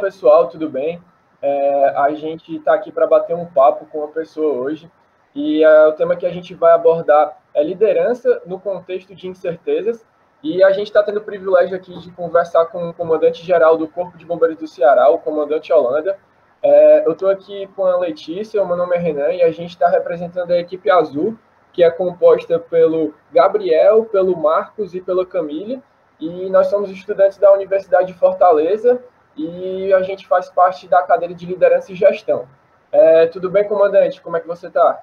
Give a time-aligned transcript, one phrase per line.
[0.00, 1.00] pessoal, tudo bem?
[1.42, 4.90] É, a gente está aqui para bater um papo com uma pessoa hoje
[5.34, 10.04] e é, o tema que a gente vai abordar é liderança no contexto de incertezas
[10.42, 14.16] e a gente está tendo o privilégio aqui de conversar com o comandante-geral do Corpo
[14.16, 16.18] de Bombeiros do Ceará, o comandante Holanda.
[16.62, 19.70] É, eu estou aqui com a Letícia, o meu nome é Renan e a gente
[19.70, 21.36] está representando a equipe azul,
[21.72, 25.82] que é composta pelo Gabriel, pelo Marcos e pela Camille.
[26.18, 29.02] E nós somos estudantes da Universidade de Fortaleza
[29.36, 32.48] e a gente faz parte da cadeira de liderança e gestão.
[32.92, 34.20] É, tudo bem, comandante?
[34.20, 35.02] Como é que você está?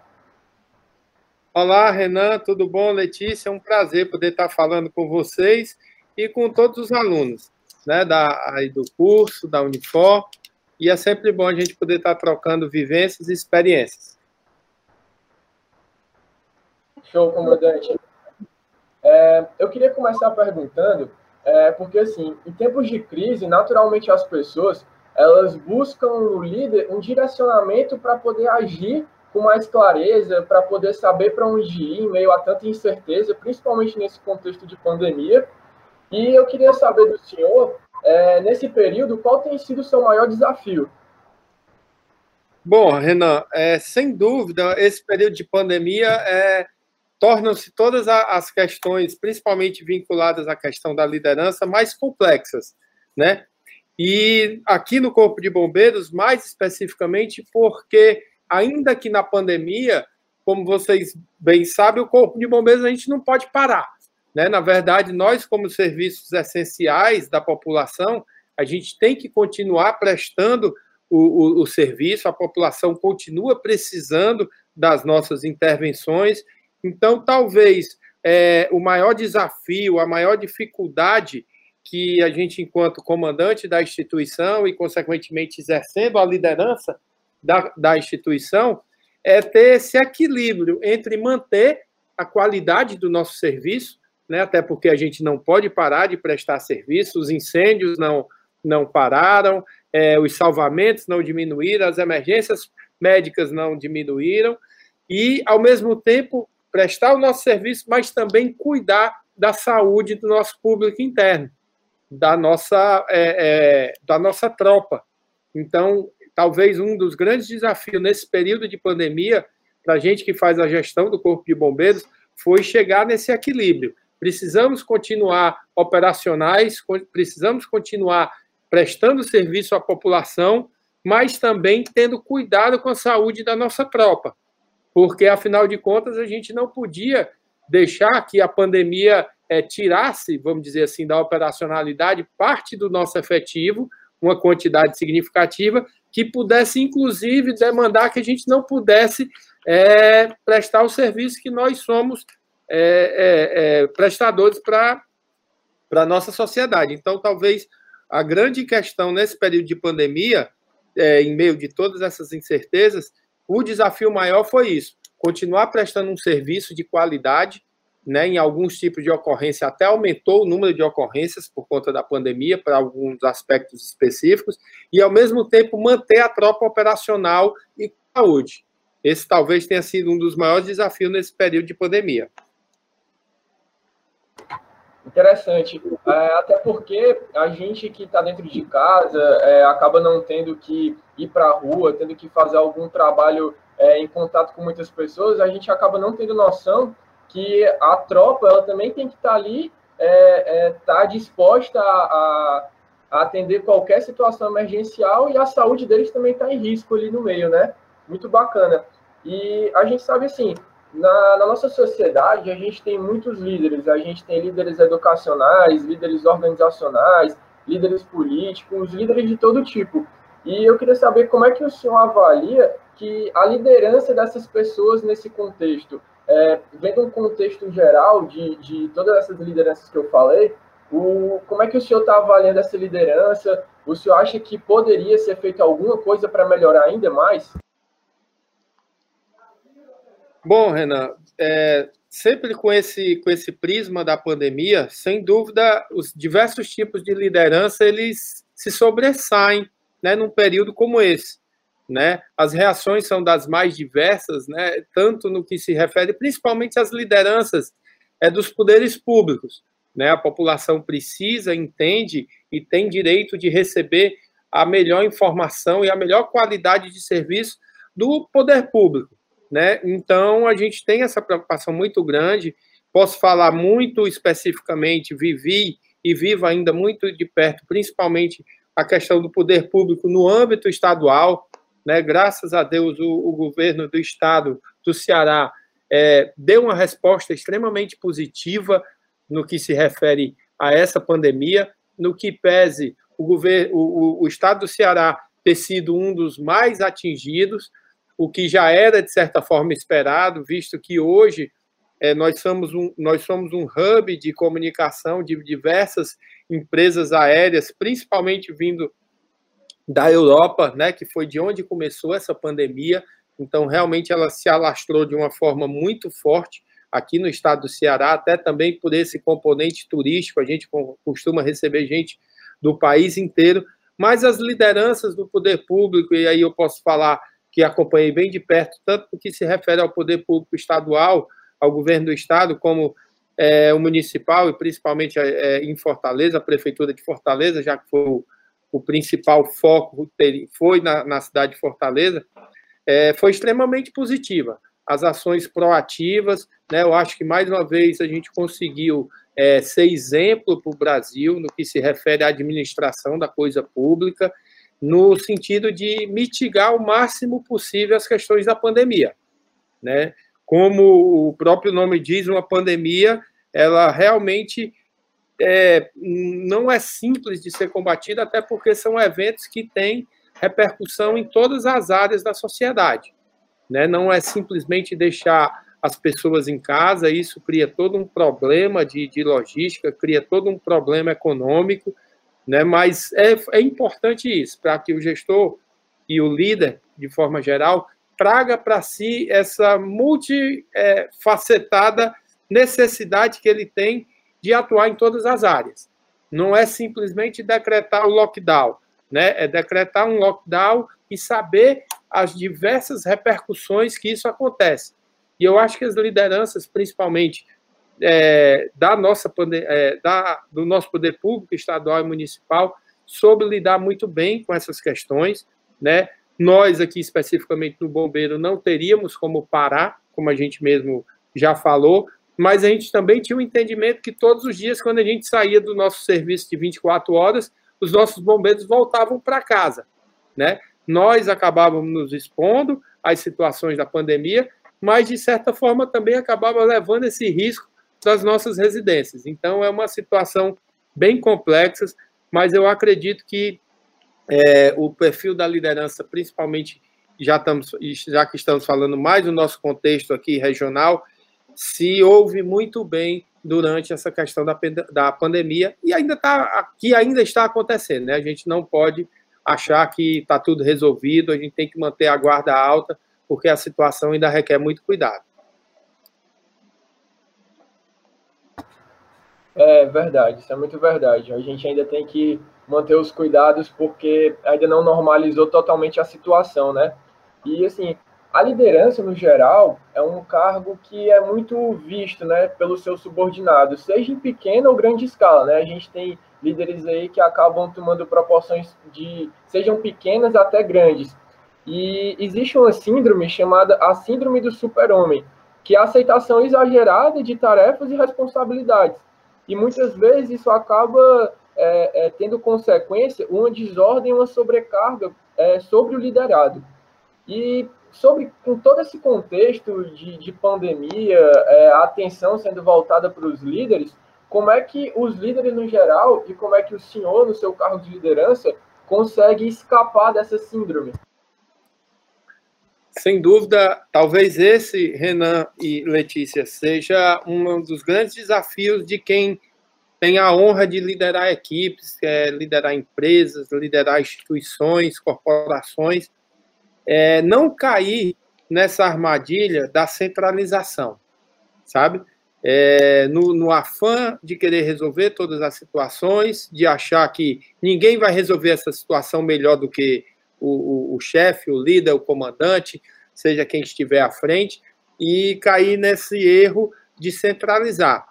[1.53, 2.91] Olá, Renan, tudo bom?
[2.91, 5.77] Letícia, é um prazer poder estar falando com vocês
[6.15, 7.51] e com todos os alunos
[7.87, 10.29] né, da, aí do curso, da Unifor,
[10.77, 14.19] e é sempre bom a gente poder estar trocando vivências e experiências.
[17.05, 17.97] Show, comandante.
[19.01, 21.09] É, eu queria começar perguntando,
[21.47, 26.99] é, porque assim, em tempos de crise, naturalmente as pessoas elas buscam no líder um
[26.99, 32.31] direcionamento para poder agir com mais clareza, para poder saber para onde ir em meio
[32.31, 35.47] a tanta incerteza, principalmente nesse contexto de pandemia.
[36.11, 40.27] E eu queria saber do senhor, é, nesse período, qual tem sido o seu maior
[40.27, 40.89] desafio?
[42.63, 46.67] Bom, Renan, é, sem dúvida, esse período de pandemia é,
[47.19, 52.75] tornam-se todas as questões, principalmente vinculadas à questão da liderança, mais complexas,
[53.15, 53.45] né?
[53.97, 60.05] E aqui no Corpo de Bombeiros, mais especificamente, porque ainda que na pandemia,
[60.45, 63.87] como vocês bem sabem, o Corpo de Bombeiros a gente não pode parar,
[64.35, 64.47] né?
[64.47, 68.23] Na verdade, nós como serviços essenciais da população,
[68.55, 70.73] a gente tem que continuar prestando
[71.09, 76.43] o, o, o serviço, a população continua precisando das nossas intervenções
[76.83, 81.45] então, talvez é, o maior desafio, a maior dificuldade
[81.83, 86.99] que a gente, enquanto comandante da instituição e, consequentemente, exercendo a liderança
[87.41, 88.81] da, da instituição,
[89.23, 91.81] é ter esse equilíbrio entre manter
[92.17, 96.59] a qualidade do nosso serviço, né, até porque a gente não pode parar de prestar
[96.59, 98.27] serviço, os incêndios não,
[98.63, 99.63] não pararam,
[99.93, 104.57] é, os salvamentos não diminuíram, as emergências médicas não diminuíram,
[105.09, 110.61] e, ao mesmo tempo, prestar o nosso serviço, mas também cuidar da saúde do nosso
[110.61, 111.49] público interno,
[112.09, 113.47] da nossa, é,
[113.89, 115.01] é, da nossa tropa.
[115.55, 119.43] Então, talvez um dos grandes desafios nesse período de pandemia,
[119.83, 122.05] para a gente que faz a gestão do Corpo de Bombeiros,
[122.35, 123.95] foi chegar nesse equilíbrio.
[124.19, 126.77] Precisamos continuar operacionais,
[127.11, 128.31] precisamos continuar
[128.69, 130.69] prestando serviço à população,
[131.03, 134.35] mas também tendo cuidado com a saúde da nossa tropa
[134.97, 137.29] porque, afinal de contas, a gente não podia
[137.69, 143.87] deixar que a pandemia é, tirasse, vamos dizer assim, da operacionalidade parte do nosso efetivo,
[144.19, 149.29] uma quantidade significativa, que pudesse, inclusive, demandar que a gente não pudesse
[149.67, 152.25] é, prestar o serviço que nós somos
[152.67, 155.03] é, prestadores para
[155.91, 156.95] a nossa sociedade.
[156.95, 157.67] Então, talvez
[158.09, 160.49] a grande questão nesse período de pandemia,
[161.21, 163.11] em meio de todas essas incertezas,
[163.47, 167.63] o desafio maior foi isso: continuar prestando um serviço de qualidade,
[168.05, 172.01] né, em alguns tipos de ocorrência, até aumentou o número de ocorrências por conta da
[172.01, 174.57] pandemia, para alguns aspectos específicos,
[174.93, 178.65] e ao mesmo tempo manter a tropa operacional e saúde.
[179.03, 182.29] Esse talvez tenha sido um dos maiores desafios nesse período de pandemia.
[185.07, 185.81] Interessante.
[186.05, 190.97] É, até porque a gente que está dentro de casa é, acaba não tendo que
[191.17, 195.39] ir para a rua, tendo que fazer algum trabalho é, em contato com muitas pessoas,
[195.39, 196.93] a gente acaba não tendo noção
[197.29, 201.79] que a tropa ela também tem que estar tá ali, estar é, é, tá disposta
[201.79, 202.67] a,
[203.09, 207.21] a, atender qualquer situação emergencial e a saúde deles também está em risco ali no
[207.21, 207.73] meio, né?
[208.09, 208.83] Muito bacana.
[209.23, 210.53] E a gente sabe assim,
[210.93, 213.87] na, na, nossa sociedade, a gente tem muitos líderes.
[213.87, 217.37] A gente tem líderes educacionais, líderes organizacionais,
[217.67, 220.07] líderes políticos, líderes de todo tipo.
[220.45, 225.03] E eu queria saber como é que o senhor avalia que a liderança dessas pessoas
[225.03, 230.55] nesse contexto, é, vendo um contexto geral de, de todas essas lideranças que eu falei,
[230.91, 233.63] o, como é que o senhor está avaliando essa liderança?
[233.85, 237.53] O senhor acha que poderia ser feito alguma coisa para melhorar ainda mais?
[240.45, 246.69] Bom, Renan, é, sempre com esse, com esse prisma da pandemia, sem dúvida, os diversos
[246.69, 249.69] tipos de liderança eles se sobressaem
[250.01, 251.37] né, num período como esse.
[251.89, 252.21] Né?
[252.35, 257.73] As reações são das mais diversas, né, tanto no que se refere principalmente às lideranças
[258.21, 259.63] é, dos poderes públicos.
[259.95, 260.09] Né?
[260.09, 264.15] A população precisa, entende e tem direito de receber
[264.51, 267.57] a melhor informação e a melhor qualidade de serviço
[267.95, 269.16] do poder público.
[269.51, 269.79] Né?
[269.83, 272.55] Então, a gente tem essa preocupação muito grande.
[272.91, 278.43] Posso falar muito especificamente, vivi e vivo ainda muito de perto, principalmente
[278.75, 281.49] a questão do poder público no âmbito estadual.
[281.85, 282.01] Né?
[282.01, 285.51] Graças a Deus, o, o governo do estado do Ceará
[285.91, 288.83] é, deu uma resposta extremamente positiva
[289.29, 294.61] no que se refere a essa pandemia, no que pese o, governo, o, o estado
[294.61, 297.71] do Ceará ter sido um dos mais atingidos,
[298.17, 301.51] o que já era, de certa forma, esperado, visto que hoje
[301.99, 306.17] é, nós, somos um, nós somos um hub de comunicação de diversas
[306.49, 308.91] empresas aéreas, principalmente vindo
[309.87, 313.03] da Europa, né, que foi de onde começou essa pandemia.
[313.39, 318.13] Então, realmente, ela se alastrou de uma forma muito forte aqui no estado do Ceará,
[318.13, 320.39] até também por esse componente turístico.
[320.39, 320.67] A gente
[321.05, 322.19] costuma receber gente
[322.61, 323.63] do país inteiro,
[323.97, 327.21] mas as lideranças do poder público, e aí eu posso falar
[327.57, 331.27] que acompanhei bem de perto, tanto no que se refere ao poder público estadual,
[331.59, 332.95] ao governo do estado, como
[333.35, 338.01] é, o municipal, e principalmente é, em Fortaleza, a prefeitura de Fortaleza, já que foi
[338.01, 338.23] o,
[338.71, 340.07] o principal foco,
[340.53, 342.23] foi na, na cidade de Fortaleza,
[342.85, 344.59] é, foi extremamente positiva.
[344.85, 349.91] As ações proativas, né, eu acho que mais uma vez a gente conseguiu é, ser
[349.91, 354.31] exemplo para o Brasil no que se refere à administração da coisa pública,
[354.81, 359.15] no sentido de mitigar o máximo possível as questões da pandemia.
[359.81, 360.13] Né?
[360.45, 363.21] Como o próprio nome diz, uma pandemia,
[363.53, 364.73] ela realmente
[365.41, 370.07] é, não é simples de ser combatida, até porque são eventos que têm
[370.39, 373.13] repercussão em todas as áreas da sociedade.
[373.69, 373.87] Né?
[373.87, 379.23] Não é simplesmente deixar as pessoas em casa, isso cria todo um problema de, de
[379.23, 381.95] logística, cria todo um problema econômico,
[382.47, 382.63] né?
[382.63, 385.59] mas é, é importante isso, para que o gestor
[386.07, 392.15] e o líder, de forma geral, traga para si essa multifacetada
[392.49, 394.07] necessidade que ele tem
[394.41, 395.89] de atuar em todas as áreas.
[396.31, 398.77] Não é simplesmente decretar o lockdown,
[399.11, 399.33] né?
[399.37, 404.93] É decretar um lockdown e saber as diversas repercussões que isso acontece.
[405.39, 407.45] E eu acho que as lideranças, principalmente
[408.01, 414.07] é, da nossa é, da, do nosso poder público estadual e municipal, soube lidar muito
[414.07, 415.47] bem com essas questões,
[415.81, 416.09] né?
[416.37, 421.05] Nós aqui especificamente no bombeiro não teríamos como parar, como a gente mesmo
[421.35, 422.07] já falou,
[422.37, 425.27] mas a gente também tinha o um entendimento que todos os dias, quando a gente
[425.27, 429.87] saía do nosso serviço de 24 horas, os nossos bombeiros voltavam para casa,
[430.35, 430.59] né?
[430.85, 434.47] Nós acabávamos nos expondo às situações da pandemia,
[434.79, 437.67] mas de certa forma também acabava levando esse risco
[438.03, 439.25] das nossas residências.
[439.25, 440.57] Então é uma situação
[440.95, 441.85] bem complexa,
[442.31, 443.59] mas eu acredito que
[444.29, 446.81] é, o perfil da liderança, principalmente
[447.19, 447.71] já, estamos,
[448.07, 451.03] já que estamos falando mais do nosso contexto aqui regional,
[451.55, 454.59] se ouve muito bem durante essa questão da,
[454.91, 458.15] da pandemia e ainda está que ainda está acontecendo, né?
[458.15, 459.07] A gente não pode
[459.43, 463.55] achar que está tudo resolvido, a gente tem que manter a guarda alta, porque a
[463.55, 465.23] situação ainda requer muito cuidado.
[469.57, 471.33] É verdade, isso é muito verdade.
[471.33, 476.71] A gente ainda tem que manter os cuidados porque ainda não normalizou totalmente a situação,
[476.71, 476.93] né?
[477.43, 477.97] E assim,
[478.31, 483.81] a liderança, no geral, é um cargo que é muito visto né, pelos seus subordinados,
[483.83, 485.45] seja em pequena ou grande escala.
[485.45, 485.55] Né?
[485.55, 491.17] A gente tem líderes aí que acabam tomando proporções de sejam pequenas até grandes.
[491.65, 495.25] E existe uma síndrome chamada a síndrome do super-homem,
[495.63, 499.06] que é a aceitação exagerada de tarefas e responsabilidades.
[499.47, 505.95] E muitas vezes isso acaba é, é, tendo consequência uma desordem, uma sobrecarga é, sobre
[505.95, 506.63] o liderado.
[507.27, 513.25] E sobre com todo esse contexto de, de pandemia, é, a atenção sendo voltada para
[513.25, 513.95] os líderes,
[514.29, 517.53] como é que os líderes no geral e como é que o senhor, no seu
[517.53, 518.53] cargo de liderança,
[518.85, 520.93] consegue escapar dessa síndrome?
[522.97, 529.39] Sem dúvida, talvez esse, Renan e Letícia, seja um dos grandes desafios de quem
[529.99, 536.09] tem a honra de liderar equipes, é, liderar empresas, liderar instituições, corporações,
[536.85, 538.15] é, não cair
[538.49, 540.99] nessa armadilha da centralização,
[541.65, 542.01] sabe?
[542.43, 548.11] É, no, no, afã de querer resolver todas as situações, de achar que ninguém vai
[548.11, 550.05] resolver essa situação melhor do que
[550.39, 552.81] o, o, o chefe, o líder, o comandante,
[553.13, 554.61] seja quem estiver à frente,
[554.99, 558.07] e cair nesse erro de centralizar.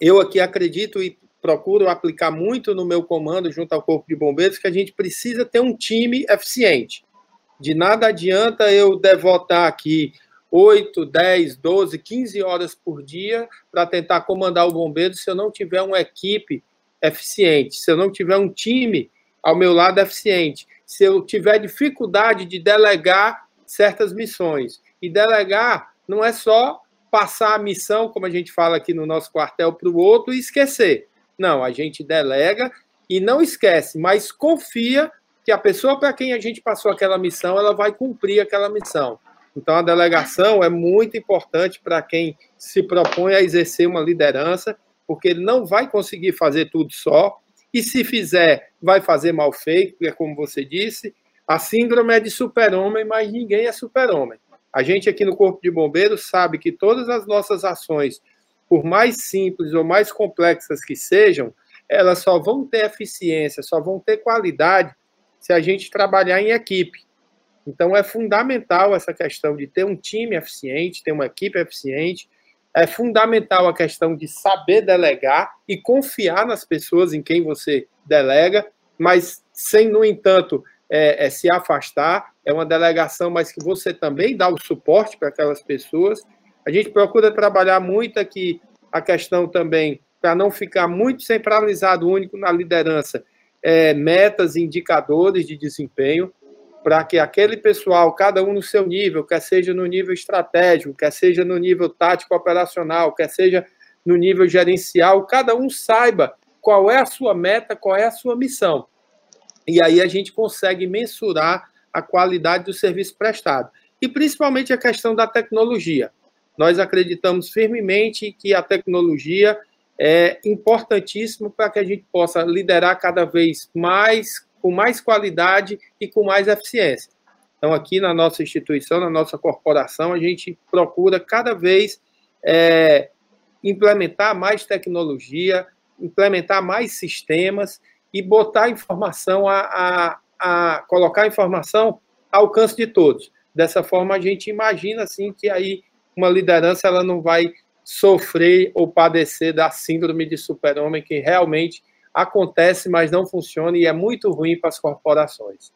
[0.00, 4.58] Eu aqui acredito, e procuro aplicar muito no meu comando junto ao Corpo de Bombeiros,
[4.58, 7.04] que a gente precisa ter um time eficiente.
[7.60, 10.12] De nada adianta eu devotar aqui
[10.50, 15.50] 8, 10, 12, 15 horas por dia para tentar comandar o bombeiro se eu não
[15.50, 16.62] tiver uma equipe
[17.02, 19.10] eficiente, se eu não tiver um time
[19.42, 24.82] ao meu lado eficiente, se eu tiver dificuldade de delegar certas missões.
[25.00, 26.80] E delegar não é só
[27.12, 30.40] passar a missão, como a gente fala aqui no nosso quartel, para o outro e
[30.40, 31.06] esquecer.
[31.38, 32.72] Não, a gente delega
[33.08, 35.12] e não esquece, mas confia
[35.44, 39.16] que a pessoa para quem a gente passou aquela missão, ela vai cumprir aquela missão.
[39.56, 45.28] Então, a delegação é muito importante para quem se propõe a exercer uma liderança, porque
[45.28, 47.38] ele não vai conseguir fazer tudo só,
[47.72, 51.14] e se fizer, vai fazer mal feito, porque, como você disse,
[51.46, 54.38] a síndrome é de super-homem, mas ninguém é super-homem.
[54.72, 58.20] A gente aqui no Corpo de Bombeiros sabe que todas as nossas ações,
[58.68, 61.52] por mais simples ou mais complexas que sejam,
[61.88, 64.94] elas só vão ter eficiência, só vão ter qualidade
[65.40, 67.04] se a gente trabalhar em equipe.
[67.66, 72.28] Então é fundamental essa questão de ter um time eficiente, ter uma equipe eficiente.
[72.74, 78.66] É fundamental a questão de saber delegar e confiar nas pessoas em quem você delega,
[78.96, 82.32] mas sem, no entanto, é, é se afastar.
[82.44, 86.20] É uma delegação, mas que você também dá o suporte para aquelas pessoas.
[86.66, 88.60] A gente procura trabalhar muito aqui
[88.92, 93.24] a questão também, para não ficar muito centralizado único na liderança,
[93.62, 96.32] é, metas e indicadores de desempenho
[96.82, 101.12] para que aquele pessoal, cada um no seu nível, quer seja no nível estratégico, quer
[101.12, 103.66] seja no nível tático operacional, quer seja
[104.04, 108.34] no nível gerencial, cada um saiba qual é a sua meta, qual é a sua
[108.36, 108.86] missão.
[109.66, 113.70] E aí a gente consegue mensurar a qualidade do serviço prestado.
[114.00, 116.10] E principalmente a questão da tecnologia.
[116.56, 119.58] Nós acreditamos firmemente que a tecnologia
[119.98, 126.08] é importantíssima para que a gente possa liderar cada vez mais com mais qualidade e
[126.08, 127.10] com mais eficiência.
[127.58, 132.00] Então, aqui na nossa instituição, na nossa corporação, a gente procura cada vez
[132.42, 133.10] é,
[133.62, 135.66] implementar mais tecnologia,
[136.00, 137.80] implementar mais sistemas
[138.12, 142.00] e botar informação a, a, a colocar informação
[142.32, 143.30] ao alcance de todos.
[143.54, 145.82] Dessa forma, a gente imagina assim que aí
[146.16, 147.52] uma liderança ela não vai
[147.84, 153.92] sofrer ou padecer da síndrome de super-homem que realmente acontece, mas não funciona e é
[153.92, 155.72] muito ruim para as corporações.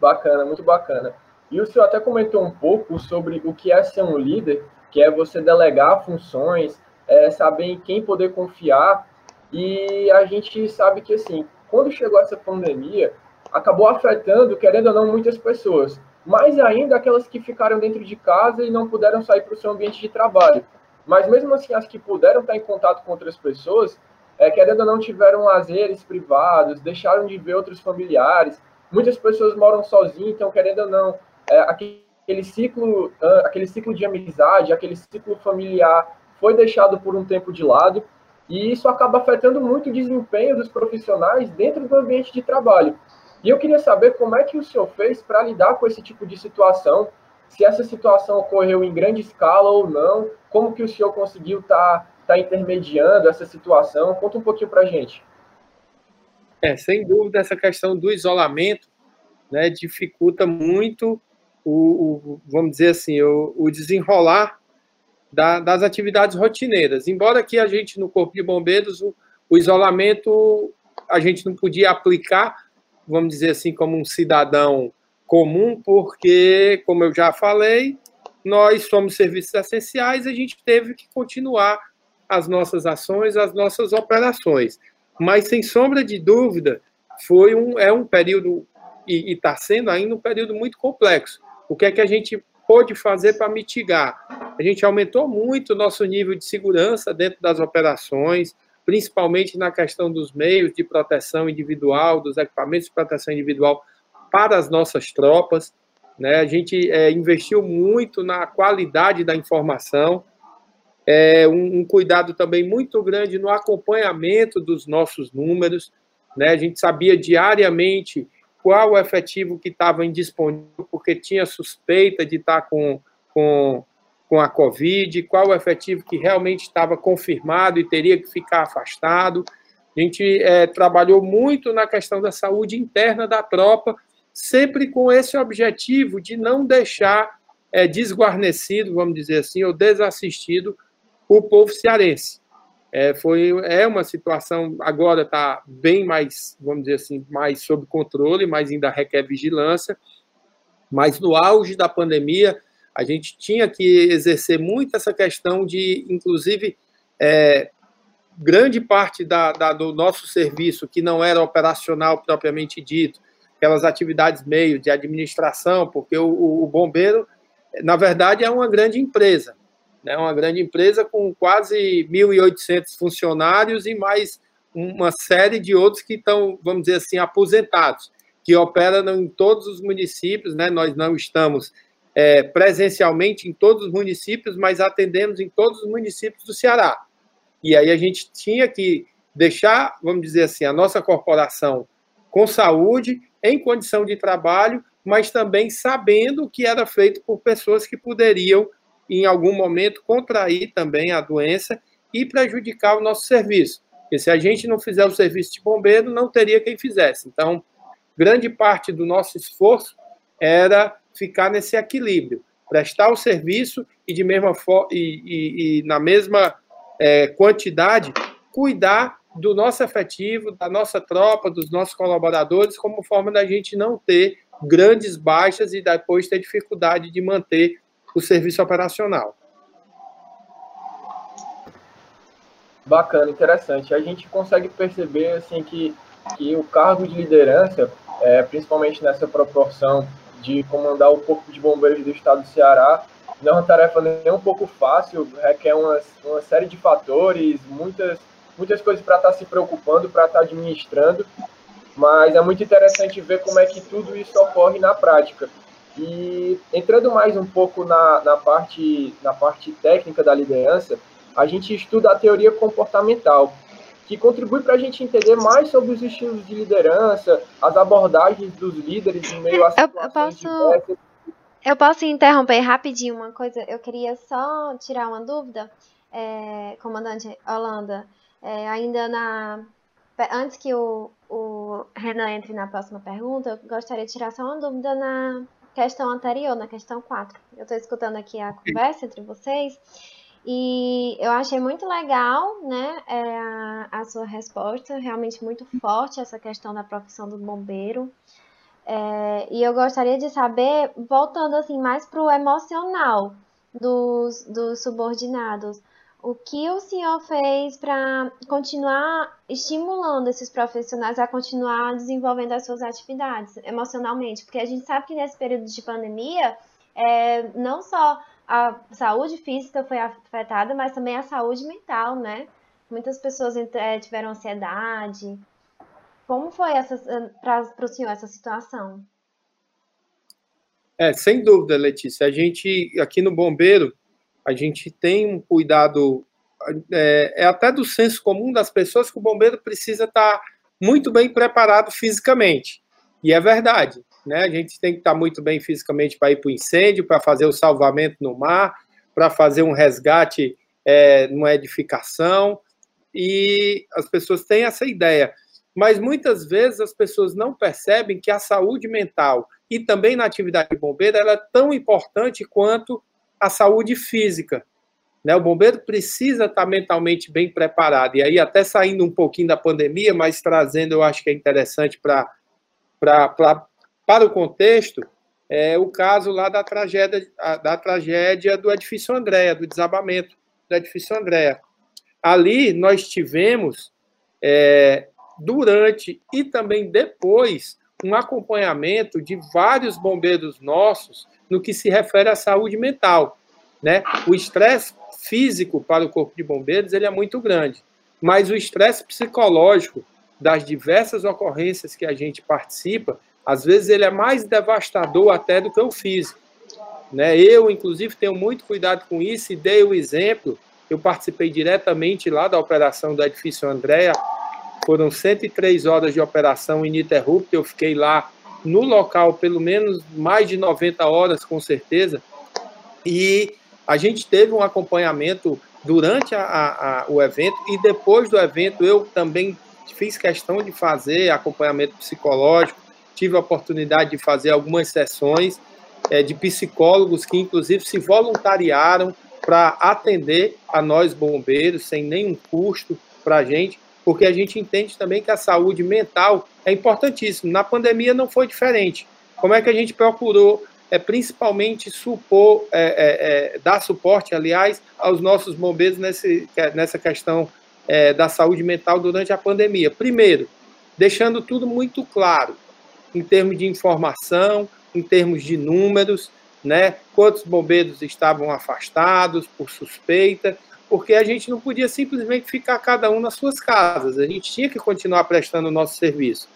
[0.00, 1.14] Bacana, muito bacana.
[1.50, 5.02] E o senhor até comentou um pouco sobre o que é ser um líder, que
[5.02, 9.08] é você delegar funções, é, saber em quem poder confiar.
[9.52, 13.12] E a gente sabe que, assim, quando chegou essa pandemia,
[13.52, 16.00] acabou afetando, querendo ou não, muitas pessoas.
[16.24, 19.70] Mais ainda aquelas que ficaram dentro de casa e não puderam sair para o seu
[19.70, 20.64] ambiente de trabalho.
[21.06, 23.98] Mas mesmo assim, as que puderam estar em contato com outras pessoas,
[24.38, 28.60] é, querendo ou não, tiveram lazeres privados, deixaram de ver outros familiares.
[28.90, 33.12] Muitas pessoas moram sozinhas, então, querendo ou não, é, aquele, ciclo,
[33.44, 38.02] aquele ciclo de amizade, aquele ciclo familiar foi deixado por um tempo de lado.
[38.48, 42.98] E isso acaba afetando muito o desempenho dos profissionais dentro do ambiente de trabalho.
[43.42, 46.26] E eu queria saber como é que o senhor fez para lidar com esse tipo
[46.26, 47.08] de situação,
[47.48, 51.98] se essa situação ocorreu em grande escala ou não, como que o senhor conseguiu estar
[51.98, 54.14] tá, tá intermediando essa situação?
[54.14, 55.22] Conta um pouquinho para a gente.
[56.62, 58.88] É, sem dúvida, essa questão do isolamento
[59.52, 61.20] né, dificulta muito
[61.62, 64.58] o, o vamos dizer assim, o, o desenrolar
[65.30, 67.06] da, das atividades rotineiras.
[67.06, 69.14] Embora que a gente, no Corpo de Bombeiros, o,
[69.50, 70.72] o isolamento
[71.10, 72.56] a gente não podia aplicar,
[73.06, 74.90] vamos dizer assim, como um cidadão
[75.26, 77.98] comum, porque, como eu já falei,
[78.46, 81.80] nós somos serviços essenciais, a gente teve que continuar
[82.28, 84.78] as nossas ações, as nossas operações.
[85.18, 86.80] Mas, sem sombra de dúvida,
[87.26, 88.64] foi um, é um período,
[89.04, 91.40] e está sendo ainda um período muito complexo.
[91.68, 94.54] O que é que a gente pôde fazer para mitigar?
[94.56, 100.08] A gente aumentou muito o nosso nível de segurança dentro das operações, principalmente na questão
[100.10, 103.84] dos meios de proteção individual, dos equipamentos de proteção individual
[104.30, 105.74] para as nossas tropas.
[106.18, 106.36] Né?
[106.36, 110.24] A gente é, investiu muito na qualidade da informação,
[111.06, 115.92] é, um, um, cuidado também muito grande no acompanhamento dos nossos números.
[116.36, 116.48] Né?
[116.48, 118.26] A gente sabia diariamente
[118.62, 123.00] qual o efetivo que estava indisponível, porque tinha suspeita de estar com,
[123.32, 123.84] com,
[124.28, 129.44] com a Covid, qual o efetivo que realmente estava confirmado e teria que ficar afastado.
[129.96, 133.94] A gente é, trabalhou muito na questão da saúde interna da tropa,
[134.36, 137.38] sempre com esse objetivo de não deixar
[137.72, 140.76] é, desguarnecido, vamos dizer assim, ou desassistido
[141.26, 142.38] o povo cearense.
[142.92, 148.46] É, foi, é uma situação, agora está bem mais, vamos dizer assim, mais sob controle,
[148.46, 149.96] mas ainda requer vigilância.
[150.92, 152.60] Mas no auge da pandemia,
[152.94, 156.76] a gente tinha que exercer muito essa questão de, inclusive,
[157.18, 157.70] é,
[158.36, 163.18] grande parte da, da, do nosso serviço, que não era operacional propriamente dito,
[163.66, 167.26] aquelas atividades meio de administração, porque o, o bombeiro,
[167.82, 169.56] na verdade, é uma grande empresa,
[170.04, 170.16] né?
[170.16, 174.40] uma grande empresa com quase 1.800 funcionários e mais
[174.72, 178.12] uma série de outros que estão, vamos dizer assim, aposentados,
[178.44, 180.70] que operam em todos os municípios, né?
[180.70, 181.72] nós não estamos
[182.14, 186.96] é, presencialmente em todos os municípios, mas atendemos em todos os municípios do Ceará.
[187.64, 191.86] E aí a gente tinha que deixar, vamos dizer assim, a nossa corporação
[192.36, 197.96] com saúde, em condição de trabalho, mas também sabendo que era feito por pessoas que
[197.96, 198.68] poderiam,
[199.08, 201.80] em algum momento, contrair também a doença
[202.12, 203.82] e prejudicar o nosso serviço.
[204.02, 207.26] Porque se a gente não fizer o serviço de bombeiro, não teria quem fizesse.
[207.26, 207.64] Então,
[208.18, 209.96] grande parte do nosso esforço
[210.38, 214.52] era ficar nesse equilíbrio, prestar o serviço e de mesma
[214.90, 216.54] e, e, e na mesma
[217.00, 218.12] é, quantidade
[218.52, 223.98] cuidar do nosso efetivo, da nossa tropa, dos nossos colaboradores, como forma da gente não
[223.98, 227.80] ter grandes baixas e depois ter dificuldade de manter
[228.14, 229.36] o serviço operacional.
[232.84, 233.92] Bacana, interessante.
[233.92, 235.94] A gente consegue perceber assim que,
[236.36, 240.06] que o cargo de liderança, é, principalmente nessa proporção
[240.40, 243.04] de comandar o Corpo de Bombeiros do Estado do Ceará
[243.42, 248.18] não é uma tarefa nem um pouco fácil, requer uma, uma série de fatores, muitas,
[248.56, 251.26] muitas coisas para estar tá se preocupando, para estar tá administrando,
[251.96, 255.48] mas é muito interessante ver como é que tudo isso ocorre na prática.
[255.98, 260.98] E entrando mais um pouco na, na, parte, na parte técnica da liderança,
[261.34, 263.52] a gente estuda a teoria comportamental,
[264.06, 268.74] que contribui para a gente entender mais sobre os estilos de liderança, as abordagens dos
[268.74, 270.98] líderes em meio a situações eu posso.
[271.64, 273.60] Eu posso interromper rapidinho uma coisa?
[273.66, 275.68] Eu queria só tirar uma dúvida,
[276.12, 278.06] é, comandante Holanda,
[278.42, 279.64] é, ainda na
[280.30, 284.58] antes que o, o Renan entre na próxima pergunta, eu gostaria de tirar só uma
[284.58, 285.44] dúvida na
[285.74, 287.38] questão anterior, na questão 4.
[287.56, 289.78] Eu estou escutando aqui a conversa entre vocês
[290.44, 296.38] e eu achei muito legal, né, é, a, a, sua resposta, realmente muito forte essa
[296.38, 298.10] questão da profissão do bombeiro.
[298.86, 303.34] É, e eu gostaria de saber, voltando assim mais para o emocional
[303.74, 305.82] dos, dos subordinados,
[306.22, 312.82] o que o senhor fez para continuar estimulando esses profissionais a continuar desenvolvendo as suas
[312.82, 314.44] atividades emocionalmente?
[314.44, 316.56] Porque a gente sabe que nesse período de pandemia,
[316.94, 322.46] é, não só a saúde física foi afetada, mas também a saúde mental, né?
[322.90, 325.38] Muitas pessoas é, tiveram ansiedade.
[326.26, 326.72] Como foi
[327.40, 329.04] para o senhor essa situação?
[330.98, 332.26] É, sem dúvida, Letícia.
[332.26, 333.92] A gente, aqui no Bombeiro,
[334.46, 336.24] a gente tem um cuidado,
[336.92, 340.40] é, é até do senso comum das pessoas que o bombeiro precisa estar
[340.80, 342.80] muito bem preparado fisicamente.
[343.24, 344.00] E é verdade.
[344.24, 344.44] Né?
[344.44, 347.46] A gente tem que estar muito bem fisicamente para ir para o incêndio, para fazer
[347.46, 348.74] o salvamento no mar,
[349.14, 352.60] para fazer um resgate é, numa edificação.
[353.12, 355.34] E as pessoas têm essa ideia.
[355.74, 360.68] Mas muitas vezes as pessoas não percebem que a saúde mental e também na atividade
[360.70, 363.02] de bombeiro ela é tão importante quanto
[363.40, 364.64] a saúde física.
[365.24, 365.34] Né?
[365.34, 368.16] O bombeiro precisa estar mentalmente bem preparado.
[368.16, 371.98] E aí, até saindo um pouquinho da pandemia, mas trazendo, eu acho que é interessante
[371.98, 372.30] para
[374.06, 375.02] para o contexto,
[375.50, 377.26] é o caso lá da tragédia,
[377.62, 380.36] da tragédia do edifício Andréa, do desabamento
[380.68, 381.60] do edifício Andréa.
[382.22, 383.92] Ali nós tivemos,
[384.40, 392.28] é, durante e também depois, um acompanhamento de vários bombeiros nossos no que se refere
[392.28, 393.38] à saúde mental.
[393.82, 394.02] Né?
[394.26, 397.82] O estresse físico para o corpo de bombeiros ele é muito grande,
[398.20, 400.04] mas o estresse psicológico
[400.40, 405.72] das diversas ocorrências que a gente participa às vezes ele é mais devastador até do
[405.72, 406.40] que o físico.
[407.12, 407.38] Né?
[407.38, 410.58] Eu, inclusive, tenho muito cuidado com isso e dei o exemplo.
[410.90, 414.12] Eu participei diretamente lá da operação do edifício Andréa.
[414.86, 417.56] Foram 103 horas de operação ininterrupta.
[417.56, 418.30] Eu fiquei lá
[418.64, 422.22] no local pelo menos mais de 90 horas, com certeza.
[423.04, 423.52] E
[423.86, 428.84] a gente teve um acompanhamento durante a, a, a, o evento e depois do evento
[428.84, 429.58] eu também
[429.94, 435.58] fiz questão de fazer acompanhamento psicológico tive a oportunidade de fazer algumas sessões
[436.10, 442.96] é, de psicólogos que, inclusive, se voluntariaram para atender a nós bombeiros sem nenhum custo
[443.24, 447.52] para a gente, porque a gente entende também que a saúde mental é importantíssima.
[447.52, 449.04] Na pandemia não foi diferente.
[449.34, 454.80] Como é que a gente procurou, é, principalmente, supor, é, é, é dar suporte, aliás,
[454.96, 457.48] aos nossos bombeiros nesse, nessa questão
[457.88, 459.90] é, da saúde mental durante a pandemia?
[459.90, 460.48] Primeiro,
[460.96, 462.56] deixando tudo muito claro,
[463.12, 466.30] em termos de informação, em termos de números,
[466.62, 466.94] né?
[467.12, 470.56] Quantos bombeiros estavam afastados por suspeita,
[470.88, 474.68] porque a gente não podia simplesmente ficar cada um nas suas casas, a gente tinha
[474.68, 476.48] que continuar prestando o nosso serviço.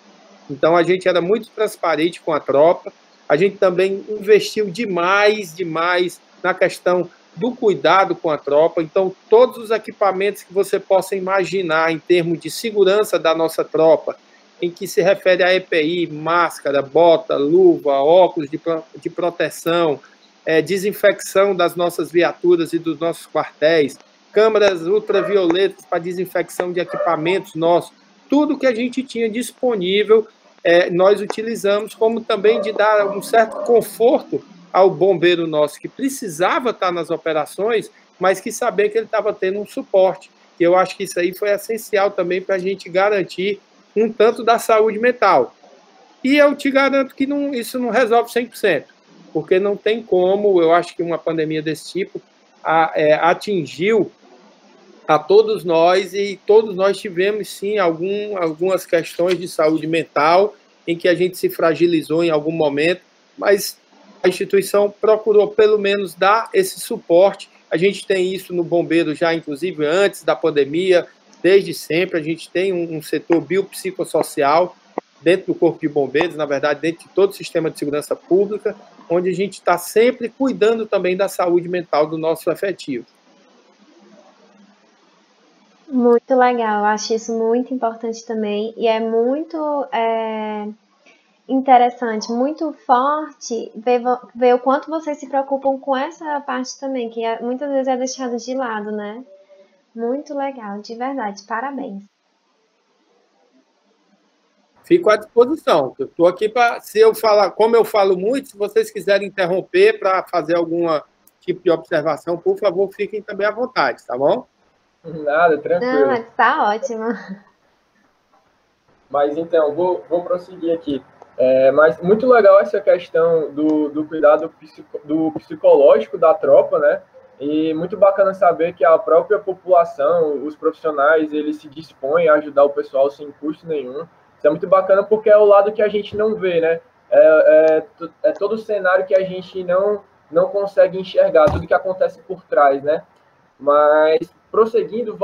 [0.49, 2.93] Então a gente era muito transparente com a tropa,
[3.29, 8.83] a gente também investiu demais, demais na questão do cuidado com a tropa.
[8.83, 14.17] Então, todos os equipamentos que você possa imaginar em termos de segurança da nossa tropa,
[14.61, 18.61] em que se refere a EPI, máscara, bota, luva, óculos de,
[19.01, 20.01] de proteção,
[20.45, 23.97] é, desinfecção das nossas viaturas e dos nossos quartéis,
[24.33, 27.93] câmaras ultravioletas para desinfecção de equipamentos nossos,
[28.29, 30.27] tudo que a gente tinha disponível
[30.63, 36.71] é, nós utilizamos, como também de dar um certo conforto ao bombeiro nosso que precisava
[36.71, 40.31] estar nas operações, mas que sabia que ele estava tendo um suporte.
[40.59, 43.61] E eu acho que isso aí foi essencial também para a gente garantir
[43.97, 45.55] um tanto da saúde mental.
[46.23, 48.85] E eu te garanto que não, isso não resolve 100%,
[49.33, 52.21] porque não tem como, eu acho que uma pandemia desse tipo
[52.63, 54.13] a, é, atingiu
[55.11, 60.55] a todos nós e todos nós tivemos sim algum, algumas questões de saúde mental
[60.87, 63.03] em que a gente se fragilizou em algum momento,
[63.37, 63.77] mas
[64.23, 67.51] a instituição procurou pelo menos dar esse suporte.
[67.69, 71.09] A gente tem isso no bombeiro já, inclusive antes da pandemia,
[71.43, 72.17] desde sempre.
[72.17, 74.77] A gente tem um, um setor biopsicossocial
[75.21, 78.77] dentro do Corpo de Bombeiros, na verdade, dentro de todo o sistema de segurança pública,
[79.09, 83.07] onde a gente está sempre cuidando também da saúde mental do nosso efetivo.
[85.91, 89.57] Muito legal, eu acho isso muito importante também e é muito
[89.93, 90.69] é,
[91.49, 94.01] interessante, muito forte ver,
[94.33, 97.97] ver o quanto vocês se preocupam com essa parte também, que é, muitas vezes é
[97.97, 99.25] deixada de lado, né?
[99.93, 102.05] Muito legal, de verdade, parabéns.
[104.85, 105.93] Fico à disposição.
[105.99, 109.99] Eu estou aqui para, se eu falar, como eu falo muito, se vocês quiserem interromper
[109.99, 111.05] para fazer alguma
[111.41, 114.47] tipo de observação, por favor, fiquem também à vontade, tá bom?
[115.25, 116.07] Nada, tranquilo.
[116.07, 117.07] Não, tá ótimo.
[119.09, 121.03] Mas então, vou, vou prosseguir aqui.
[121.37, 127.03] É, mas muito legal essa questão do, do cuidado psico, do psicológico da tropa, né?
[127.41, 132.65] E muito bacana saber que a própria população, os profissionais, eles se dispõem a ajudar
[132.65, 134.07] o pessoal sem custo nenhum.
[134.37, 136.81] Isso é muito bacana porque é o lado que a gente não vê, né?
[137.11, 141.75] É, é, é todo o cenário que a gente não, não consegue enxergar, tudo que
[141.75, 143.03] acontece por trás, né?
[143.59, 145.19] Mas prosseguindo,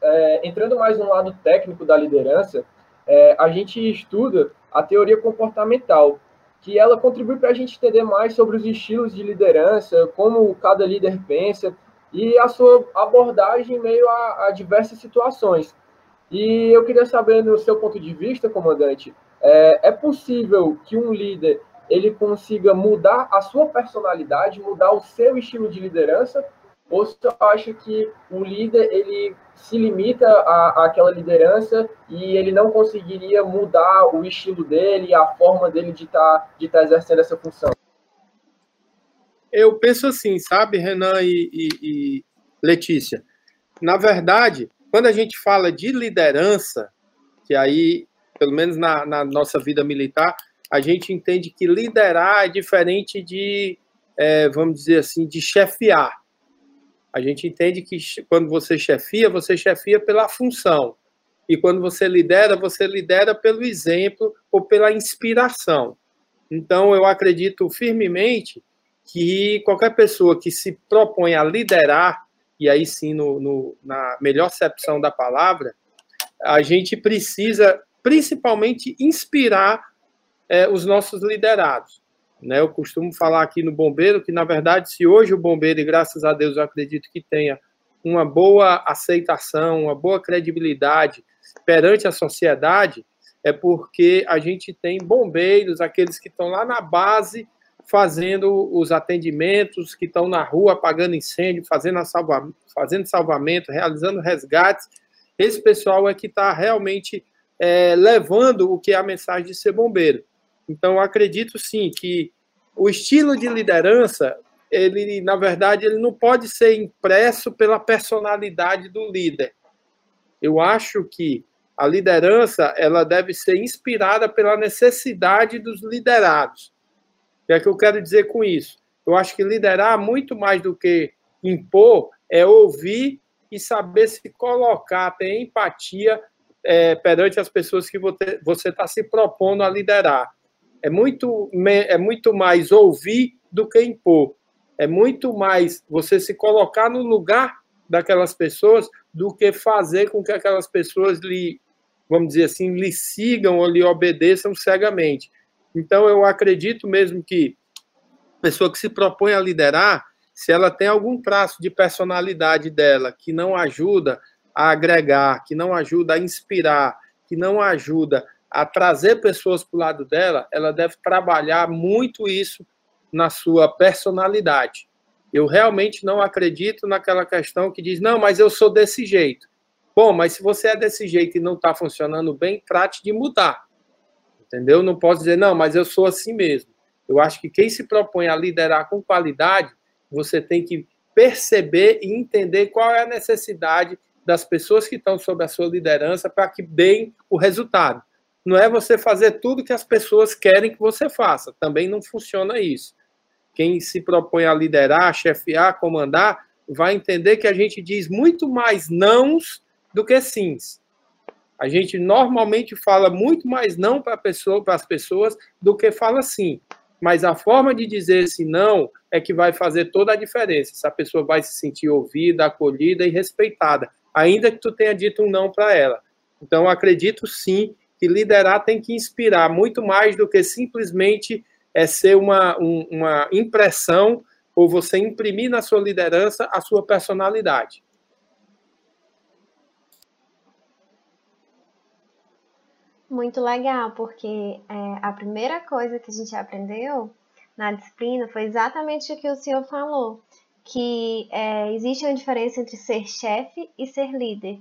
[0.00, 2.64] é, entrando mais no lado técnico da liderança,
[3.06, 6.18] é, a gente estuda a teoria comportamental,
[6.60, 10.84] que ela contribui para a gente entender mais sobre os estilos de liderança, como cada
[10.84, 11.74] líder pensa
[12.12, 15.74] e a sua abordagem em meio a, a diversas situações.
[16.30, 21.12] E eu queria saber, no seu ponto de vista, comandante, é, é possível que um
[21.12, 26.44] líder ele consiga mudar a sua personalidade, mudar o seu estilo de liderança,
[26.90, 32.70] ou você acha que o líder ele se limita à, àquela liderança e ele não
[32.70, 37.36] conseguiria mudar o estilo dele, a forma dele de estar tá, de tá exercendo essa
[37.36, 37.70] função?
[39.52, 42.24] Eu penso assim, sabe, Renan e, e, e
[42.62, 43.22] Letícia?
[43.80, 46.90] Na verdade, quando a gente fala de liderança,
[47.44, 48.06] que aí,
[48.38, 50.36] pelo menos na, na nossa vida militar,
[50.70, 53.78] a gente entende que liderar é diferente de,
[54.16, 56.12] é, vamos dizer assim, de chefiar.
[57.12, 60.96] A gente entende que quando você chefia, você chefia pela função.
[61.48, 65.96] E quando você lidera, você lidera pelo exemplo ou pela inspiração.
[66.50, 68.62] Então, eu acredito firmemente
[69.04, 72.26] que qualquer pessoa que se propõe a liderar,
[72.60, 75.74] e aí sim, no, no, na melhor acepção da palavra,
[76.42, 79.82] a gente precisa principalmente inspirar
[80.48, 82.02] é, os nossos liderados.
[82.42, 82.60] Né?
[82.60, 86.24] Eu costumo falar aqui no bombeiro que, na verdade, se hoje o bombeiro, e graças
[86.24, 87.58] a Deus eu acredito que tenha
[88.02, 91.24] uma boa aceitação, uma boa credibilidade
[91.66, 93.04] perante a sociedade,
[93.42, 97.48] é porque a gente tem bombeiros, aqueles que estão lá na base
[97.90, 104.86] fazendo os atendimentos, que estão na rua apagando incêndio, fazendo, salva, fazendo salvamento, realizando resgates.
[105.38, 107.24] Esse pessoal é que está realmente
[107.58, 110.22] é, levando o que é a mensagem de ser bombeiro.
[110.68, 112.32] Então, acredito sim que
[112.76, 114.36] o estilo de liderança
[114.70, 119.54] ele, na verdade, ele não pode ser impresso pela personalidade do líder.
[120.40, 121.44] Eu acho que
[121.76, 126.72] a liderança ela deve ser inspirada pela necessidade dos liderados.
[127.42, 128.78] O que é que eu quero dizer com isso?
[129.06, 135.12] Eu acho que liderar muito mais do que impor é ouvir e saber se colocar,
[135.12, 136.20] ter empatia
[136.62, 140.30] é, perante as pessoas que você está se propondo a liderar.
[140.82, 144.34] É muito, é muito mais ouvir do que impor.
[144.78, 150.30] É muito mais você se colocar no lugar daquelas pessoas do que fazer com que
[150.30, 151.60] aquelas pessoas lhe,
[152.08, 155.30] vamos dizer assim, lhe sigam ou lhe obedeçam cegamente.
[155.74, 157.56] Então, eu acredito mesmo que
[158.38, 163.12] a pessoa que se propõe a liderar, se ela tem algum traço de personalidade dela
[163.12, 164.20] que não ajuda
[164.54, 169.80] a agregar, que não ajuda a inspirar, que não ajuda a trazer pessoas para o
[169.80, 172.66] lado dela, ela deve trabalhar muito isso
[173.12, 174.88] na sua personalidade.
[175.32, 179.46] Eu realmente não acredito naquela questão que diz, não, mas eu sou desse jeito.
[179.94, 183.66] Bom, mas se você é desse jeito e não está funcionando bem, trate de mudar.
[184.40, 184.82] Entendeu?
[184.82, 186.70] Não posso dizer, não, mas eu sou assim mesmo.
[187.06, 189.72] Eu acho que quem se propõe a liderar com qualidade
[190.10, 195.42] você tem que perceber e entender qual é a necessidade das pessoas que estão sob
[195.44, 198.02] a sua liderança para que deem o resultado.
[198.48, 201.54] Não é você fazer tudo que as pessoas querem que você faça.
[201.60, 202.94] Também não funciona isso.
[203.54, 208.88] Quem se propõe a liderar, chefiar, comandar, vai entender que a gente diz muito mais
[208.88, 210.80] nãos do que sims.
[211.58, 216.60] A gente normalmente fala muito mais não para pessoa, as pessoas do que fala sim
[217.00, 220.74] mas a forma de dizer esse não é que vai fazer toda a diferença.
[220.74, 225.22] Se a pessoa vai se sentir ouvida, acolhida e respeitada, ainda que tu tenha dito
[225.22, 226.00] um não para ela.
[226.42, 232.16] Então, acredito sim que liderar tem que inspirar muito mais do que simplesmente é ser
[232.16, 237.82] uma, um, uma impressão ou você imprimir na sua liderança a sua personalidade.
[243.08, 247.10] Muito legal, porque é, a primeira coisa que a gente aprendeu
[247.56, 250.20] na disciplina foi exatamente o que o senhor falou,
[250.62, 254.60] que é, existe uma diferença entre ser chefe e ser líder,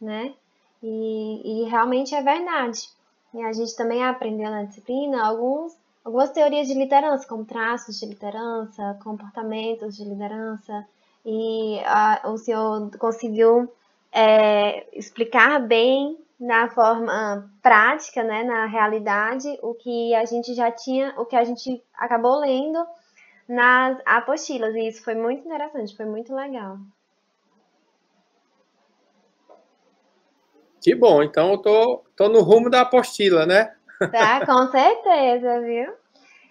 [0.00, 0.34] né?
[0.82, 2.88] E, e, realmente é verdade.
[3.34, 8.06] E a gente também aprendeu na disciplina alguns, algumas teorias de liderança, como traços de
[8.06, 10.86] liderança, comportamentos de liderança,
[11.24, 13.70] e a, o senhor conseguiu
[14.12, 21.12] é, explicar bem na forma prática, né, na realidade, o que a gente já tinha,
[21.18, 22.78] o que a gente acabou lendo
[23.48, 24.74] nas apostilas.
[24.74, 26.78] E isso foi muito interessante, foi muito legal.
[30.80, 33.74] Que bom, então eu tô, tô no rumo da apostila, né?
[34.12, 35.92] Tá, com certeza, viu?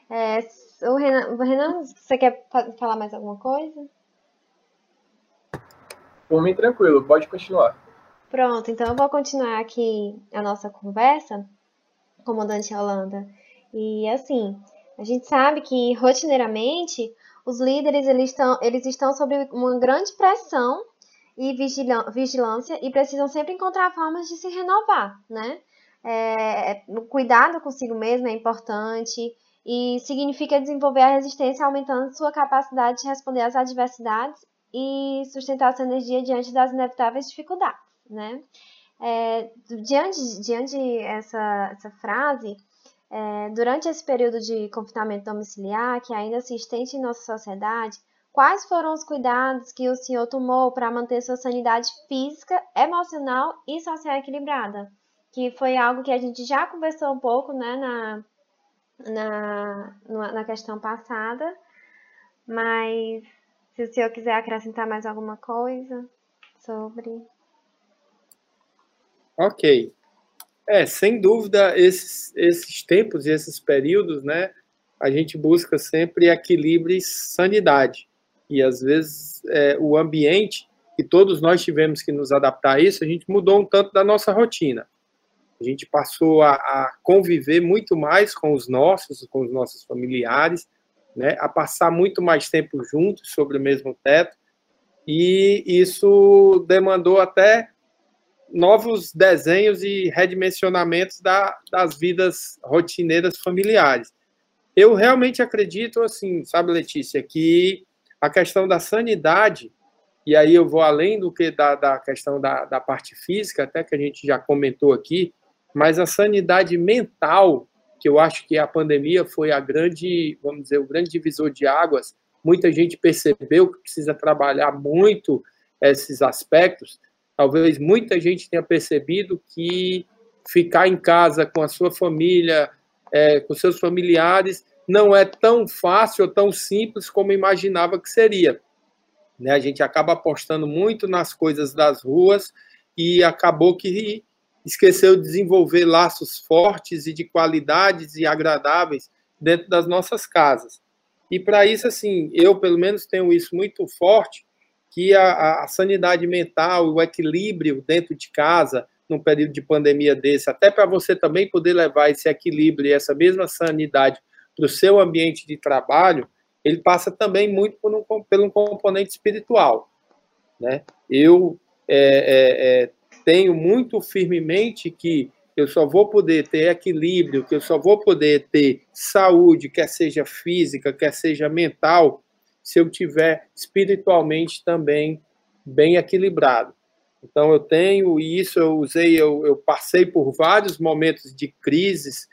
[0.10, 0.40] É,
[0.84, 2.46] o Renan, o Renan, você quer
[2.78, 3.88] falar mais alguma coisa?
[6.28, 7.76] Por mim, tranquilo, pode continuar.
[8.30, 11.48] Pronto, então eu vou continuar aqui a nossa conversa,
[12.26, 13.26] comandante Holanda.
[13.74, 14.60] E assim,
[14.98, 17.14] a gente sabe que rotineiramente
[17.46, 20.84] os líderes eles estão, eles estão sob uma grande pressão
[21.38, 21.54] e
[22.12, 25.60] vigilância e precisam sempre encontrar formas de se renovar, né?
[26.04, 33.02] É, o cuidado consigo mesmo é importante e significa desenvolver a resistência, aumentando sua capacidade
[33.02, 38.42] de responder às adversidades e sustentar sua energia diante das inevitáveis dificuldades né?
[39.00, 39.52] É,
[39.84, 42.58] diante diante essa, essa frase,
[43.10, 47.98] é, durante esse período de confinamento domiciliar, que ainda se estende em nossa sociedade,
[48.38, 53.82] quais foram os cuidados que o senhor tomou para manter sua sanidade física, emocional e
[53.82, 54.92] social equilibrada?
[55.32, 58.26] Que foi algo que a gente já conversou um pouco né, na,
[60.08, 61.52] na, na questão passada,
[62.46, 63.24] mas
[63.76, 66.08] se o senhor quiser acrescentar mais alguma coisa
[66.60, 67.20] sobre.
[69.36, 69.92] Ok.
[70.68, 74.54] É, sem dúvida, esses, esses tempos e esses períodos, né,
[75.00, 78.07] a gente busca sempre equilíbrio e sanidade.
[78.50, 83.04] E, às vezes, é, o ambiente, e todos nós tivemos que nos adaptar a isso,
[83.04, 84.88] a gente mudou um tanto da nossa rotina.
[85.60, 90.68] A gente passou a, a conviver muito mais com os nossos, com os nossos familiares,
[91.16, 94.38] né, a passar muito mais tempo juntos sobre o mesmo teto,
[95.08, 97.70] e isso demandou até
[98.54, 104.14] novos desenhos e redimensionamentos da, das vidas rotineiras familiares.
[104.76, 107.87] Eu realmente acredito, assim, sabe, Letícia, que
[108.20, 109.72] a questão da sanidade,
[110.26, 113.84] e aí eu vou além do que da, da questão da, da parte física, até
[113.84, 115.34] que a gente já comentou aqui,
[115.74, 117.68] mas a sanidade mental,
[118.00, 121.66] que eu acho que a pandemia foi a grande, vamos dizer, o grande divisor de
[121.66, 125.44] águas, muita gente percebeu que precisa trabalhar muito
[125.82, 127.00] esses aspectos.
[127.36, 130.06] Talvez muita gente tenha percebido que
[130.48, 132.70] ficar em casa com a sua família,
[133.12, 138.62] é, com seus familiares, não é tão fácil ou tão simples como imaginava que seria.
[139.38, 139.52] Né?
[139.52, 142.54] A gente acaba apostando muito nas coisas das ruas
[142.98, 144.24] e acabou que
[144.66, 150.82] esqueceu de desenvolver laços fortes e de qualidades e agradáveis dentro das nossas casas.
[151.30, 154.46] E para isso, assim, eu pelo menos tenho isso muito forte,
[154.90, 160.50] que a, a sanidade mental, o equilíbrio dentro de casa, num período de pandemia desse,
[160.50, 164.20] até para você também poder levar esse equilíbrio e essa mesma sanidade
[164.58, 166.28] para o seu ambiente de trabalho,
[166.66, 169.90] ele passa também muito por um, pelo componente espiritual.
[170.60, 170.84] Né?
[171.10, 172.92] Eu é, é, é,
[173.24, 178.48] tenho muito firmemente que eu só vou poder ter equilíbrio, que eu só vou poder
[178.52, 182.24] ter saúde, quer seja física, quer seja mental,
[182.62, 185.22] se eu tiver espiritualmente também
[185.66, 186.74] bem equilibrado.
[187.24, 192.28] Então eu tenho isso, eu usei, eu, eu passei por vários momentos de crises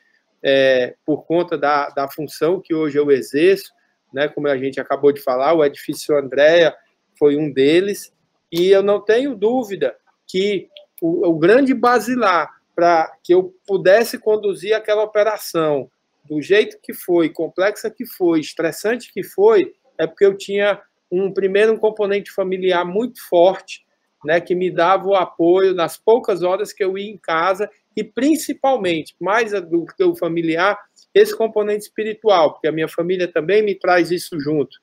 [0.44, 3.72] é, por conta da, da função que hoje eu exerço,
[4.12, 4.28] né?
[4.28, 6.74] Como a gente acabou de falar, o edifício Andréa
[7.18, 8.12] foi um deles,
[8.52, 10.68] e eu não tenho dúvida que
[11.00, 15.90] o, o grande basilar para que eu pudesse conduzir aquela operação
[16.24, 20.80] do jeito que foi, complexa que foi, estressante que foi, é porque eu tinha
[21.10, 23.83] um primeiro um componente familiar muito forte,
[24.24, 28.02] né, que me dava o apoio nas poucas horas que eu ia em casa e
[28.02, 30.78] principalmente, mais do que o familiar,
[31.14, 34.80] esse componente espiritual, porque a minha família também me traz isso junto,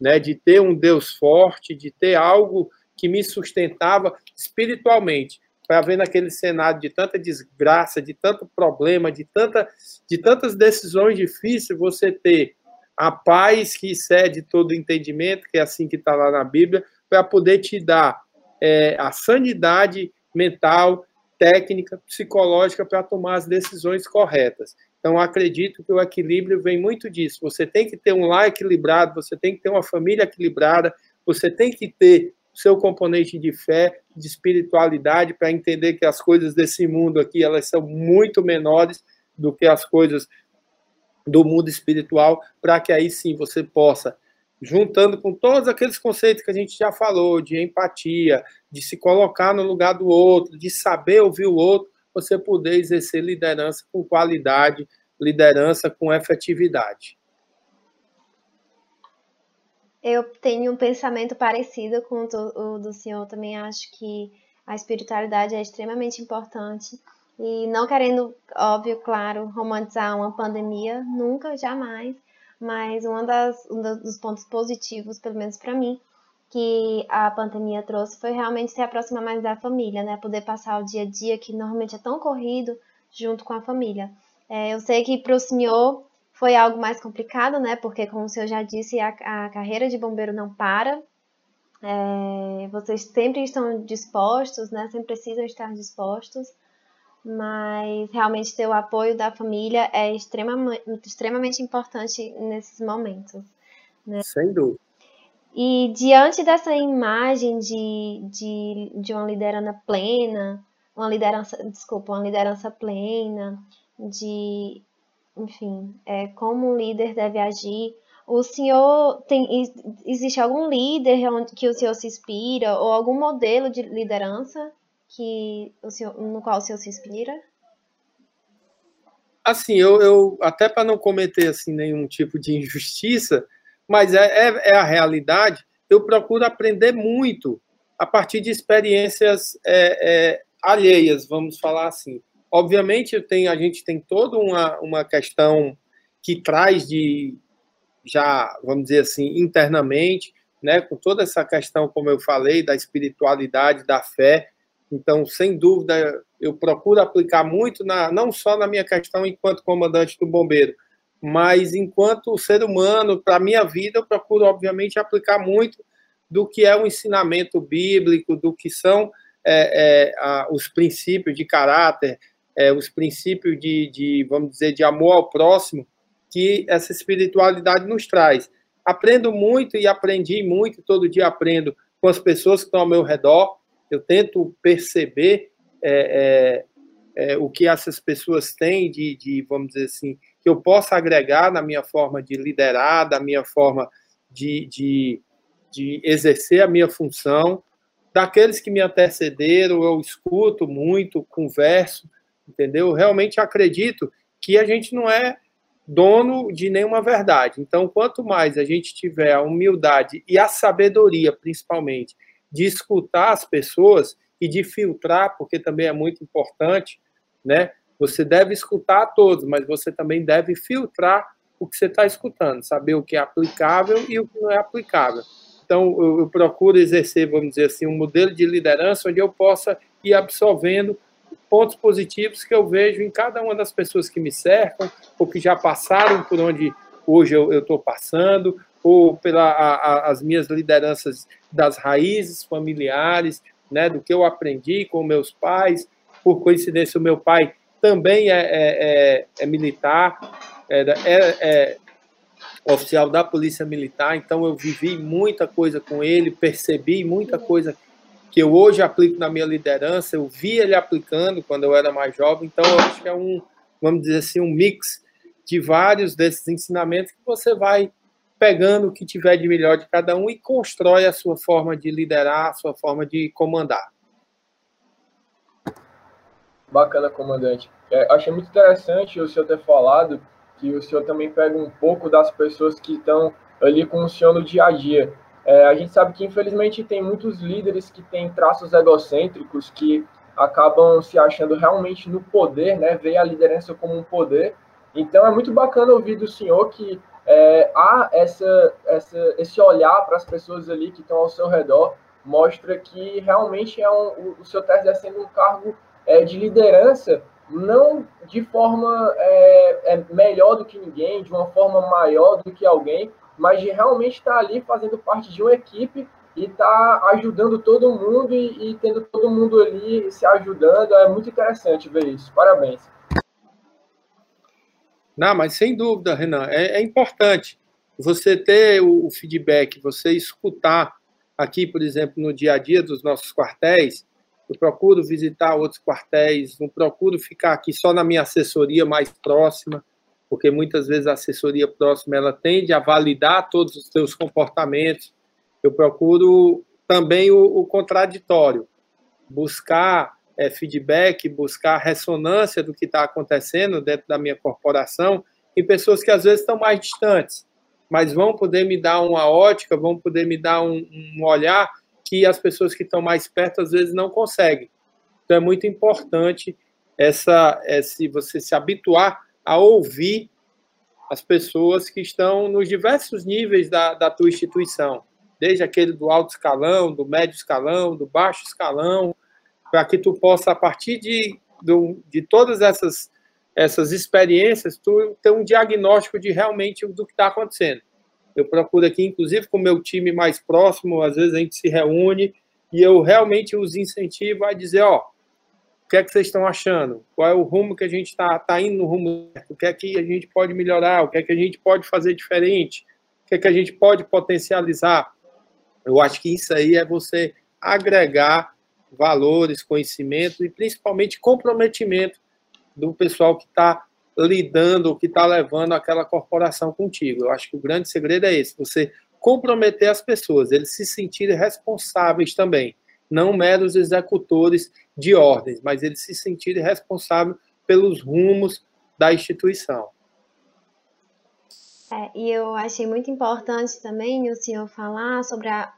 [0.00, 5.96] né, de ter um Deus forte, de ter algo que me sustentava espiritualmente, para ver
[5.96, 9.68] naquele cenário de tanta desgraça, de tanto problema, de, tanta,
[10.08, 12.56] de tantas decisões difíceis, você ter
[12.96, 17.22] a paz que excede todo entendimento, que é assim que está lá na Bíblia, para
[17.22, 18.20] poder te dar
[18.60, 21.04] é, a sanidade mental,
[21.38, 24.76] técnica, psicológica para tomar as decisões corretas.
[24.98, 27.38] Então, acredito que o equilíbrio vem muito disso.
[27.42, 30.94] Você tem que ter um lar equilibrado, você tem que ter uma família equilibrada,
[31.24, 36.54] você tem que ter seu componente de fé, de espiritualidade, para entender que as coisas
[36.54, 39.02] desse mundo aqui elas são muito menores
[39.36, 40.28] do que as coisas
[41.26, 44.16] do mundo espiritual, para que aí sim você possa,
[44.60, 49.54] juntando com todos aqueles conceitos que a gente já falou, de empatia, de se colocar
[49.54, 54.86] no lugar do outro, de saber ouvir o outro, você poder exercer liderança com qualidade,
[55.20, 57.18] liderança com efetividade.
[60.02, 63.26] Eu tenho um pensamento parecido com o do senhor.
[63.26, 64.32] Também acho que
[64.66, 66.98] a espiritualidade é extremamente importante
[67.38, 72.16] e não querendo, óbvio, claro, romantizar uma pandemia, nunca, jamais.
[72.60, 75.98] Mas uma das, um dos pontos positivos, pelo menos para mim,
[76.50, 80.16] que a pandemia trouxe foi realmente se aproximar mais da família, né?
[80.16, 82.76] Poder passar o dia a dia que normalmente é tão corrido
[83.10, 84.10] junto com a família.
[84.48, 87.76] É, eu sei que para o senhor foi algo mais complicado, né?
[87.76, 91.00] Porque, como o senhor já disse, a, a carreira de bombeiro não para.
[91.82, 94.88] É, vocês sempre estão dispostos, né?
[94.90, 96.48] Sempre precisam estar dispostos
[97.24, 103.42] mas realmente ter o apoio da família é extremamente, extremamente importante nesses momentos.
[104.06, 104.22] Né?
[104.22, 104.78] Sem dúvida.
[105.54, 112.70] E diante dessa imagem de, de, de uma liderança plena, uma liderança, desculpa, uma liderança
[112.70, 113.58] plena,
[113.98, 114.80] de,
[115.36, 117.94] enfim, é, como um líder deve agir,
[118.26, 119.64] o senhor tem,
[120.06, 121.18] existe algum líder
[121.56, 124.72] que o senhor se inspira ou algum modelo de liderança
[125.16, 127.32] que o senhor, no qual o senhor se inspira?
[129.44, 133.44] Assim, eu, eu até para não cometer assim nenhum tipo de injustiça,
[133.88, 135.64] mas é, é, é, a realidade.
[135.88, 137.60] Eu procuro aprender muito
[137.98, 142.22] a partir de experiências é, é, alheias, vamos falar assim.
[142.50, 145.76] Obviamente, tenho, a gente tem toda uma, uma questão
[146.22, 147.36] que traz de
[148.04, 153.86] já, vamos dizer assim, internamente, né, com toda essa questão, como eu falei, da espiritualidade,
[153.86, 154.50] da fé,
[154.90, 160.18] então, sem dúvida, eu procuro aplicar muito, na, não só na minha questão enquanto comandante
[160.18, 160.74] do bombeiro,
[161.22, 165.84] mas enquanto ser humano, para a minha vida, eu procuro, obviamente, aplicar muito
[166.30, 169.12] do que é o ensinamento bíblico, do que são
[169.44, 172.18] é, é, a, os princípios de caráter,
[172.56, 175.86] é, os princípios de, de, vamos dizer, de amor ao próximo,
[176.30, 178.50] que essa espiritualidade nos traz.
[178.84, 183.02] Aprendo muito e aprendi muito, todo dia aprendo com as pessoas que estão ao meu
[183.02, 183.59] redor,
[183.90, 185.50] eu tento perceber
[185.82, 186.64] é,
[187.16, 190.96] é, é, o que essas pessoas têm de, de, vamos dizer assim, que eu possa
[190.96, 193.88] agregar na minha forma de liderar, da minha forma
[194.30, 195.22] de, de,
[195.72, 197.62] de exercer a minha função.
[198.12, 202.08] Daqueles que me antecederam, eu escuto muito, converso,
[202.48, 202.92] entendeu?
[202.92, 205.36] Realmente acredito que a gente não é
[205.86, 207.60] dono de nenhuma verdade.
[207.60, 212.16] Então, quanto mais a gente tiver a humildade e a sabedoria, principalmente,
[212.50, 217.00] de escutar as pessoas e de filtrar, porque também é muito importante,
[217.44, 217.72] né?
[217.98, 221.28] Você deve escutar todos, mas você também deve filtrar
[221.58, 224.56] o que você está escutando, saber o que é aplicável e o que não é
[224.56, 225.22] aplicável.
[225.62, 229.78] Então, eu, eu procuro exercer, vamos dizer assim, um modelo de liderança onde eu possa
[230.02, 230.98] ir absorvendo
[231.50, 235.38] pontos positivos que eu vejo em cada uma das pessoas que me cercam, ou que
[235.38, 236.72] já passaram por onde
[237.06, 244.24] hoje eu estou passando, ou pelas minhas lideranças das raízes familiares, né, do que eu
[244.24, 245.88] aprendi com meus pais.
[246.24, 250.18] Por coincidência, o meu pai também é, é, é, é militar,
[250.68, 250.80] é,
[251.40, 251.76] é,
[252.64, 257.76] oficial da Polícia Militar, então eu vivi muita coisa com ele, percebi muita coisa
[258.30, 262.14] que eu hoje aplico na minha liderança, eu vi ele aplicando quando eu era mais
[262.14, 263.42] jovem, então eu acho que é um,
[263.80, 265.02] vamos dizer assim, um mix
[265.44, 267.90] de vários desses ensinamentos que você vai
[268.40, 271.90] pegando o que tiver de melhor de cada um e constrói a sua forma de
[271.90, 273.92] liderar, a sua forma de comandar.
[276.72, 277.70] Bacana, comandante.
[277.90, 280.22] É, achei muito interessante o senhor ter falado
[280.56, 284.32] que o senhor também pega um pouco das pessoas que estão ali com o senhor
[284.32, 285.12] no dia a dia.
[285.44, 291.02] É, a gente sabe que, infelizmente, tem muitos líderes que têm traços egocêntricos que acabam
[291.02, 292.96] se achando realmente no poder, né?
[292.96, 294.54] Vê a liderança como um poder.
[294.94, 300.16] Então, é muito bacana ouvir do senhor que é, há essa, essa, esse olhar para
[300.16, 301.94] as pessoas ali que estão ao seu redor,
[302.24, 308.06] mostra que realmente é um, o senhor está exercendo um cargo é, de liderança, não
[308.26, 313.10] de forma é, é, melhor do que ninguém, de uma forma maior do que alguém,
[313.36, 316.06] mas de realmente estar tá ali fazendo parte de uma equipe
[316.36, 320.94] e tá ajudando todo mundo e, e, tendo todo mundo ali se ajudando.
[320.94, 322.32] É muito interessante ver isso.
[322.32, 322.88] Parabéns.
[325.20, 327.58] Não, mas sem dúvida, Renan, é, é importante
[327.98, 330.94] você ter o, o feedback, você escutar
[331.36, 334.06] aqui, por exemplo, no dia a dia dos nossos quartéis.
[334.48, 339.84] Eu procuro visitar outros quartéis, não procuro ficar aqui só na minha assessoria mais próxima
[340.30, 345.12] porque muitas vezes a assessoria próxima ela tende a validar todos os seus comportamentos.
[345.60, 348.66] Eu procuro também o, o contraditório,
[349.28, 355.22] buscar é, feedback, buscar ressonância do que está acontecendo dentro da minha corporação
[355.54, 357.46] em pessoas que às vezes estão mais distantes,
[357.90, 360.82] mas vão poder me dar uma ótica, vão poder me dar um,
[361.14, 361.70] um olhar
[362.06, 364.70] que as pessoas que estão mais perto às vezes não conseguem.
[365.26, 366.56] Então é muito importante
[366.96, 370.30] essa, esse, você se habituar a ouvir
[371.10, 375.04] as pessoas que estão nos diversos níveis da, da tua instituição,
[375.38, 379.14] desde aquele do alto escalão, do médio escalão, do baixo escalão,
[379.70, 381.38] para que tu possa, a partir de,
[382.08, 383.10] de todas essas,
[383.54, 387.82] essas experiências, tu ter um diagnóstico de realmente do que está acontecendo.
[388.34, 391.68] Eu procuro aqui, inclusive com o meu time mais próximo, às vezes a gente se
[391.68, 392.34] reúne
[392.72, 395.02] e eu realmente os incentivo a dizer, ó,
[395.90, 397.04] que é que vocês estão achando?
[397.16, 399.32] Qual é o rumo que a gente está tá indo no rumo?
[399.48, 401.02] O que é que a gente pode melhorar?
[401.02, 402.86] O que é que a gente pode fazer diferente?
[403.24, 405.12] O que é que a gente pode potencializar?
[405.84, 408.54] Eu acho que isso aí é você agregar
[408.92, 412.20] valores, conhecimento e principalmente comprometimento
[412.74, 413.84] do pessoal que está
[414.18, 417.24] lidando, que está levando aquela corporação contigo.
[417.24, 421.36] Eu acho que o grande segredo é esse: você comprometer as pessoas, eles se sentirem
[421.36, 422.74] responsáveis também
[423.10, 427.36] não meros executores de ordens, mas eles se sentirem responsáveis
[427.66, 428.64] pelos rumos
[428.96, 429.88] da instituição.
[431.92, 435.72] É, e eu achei muito importante também o senhor falar sobre a,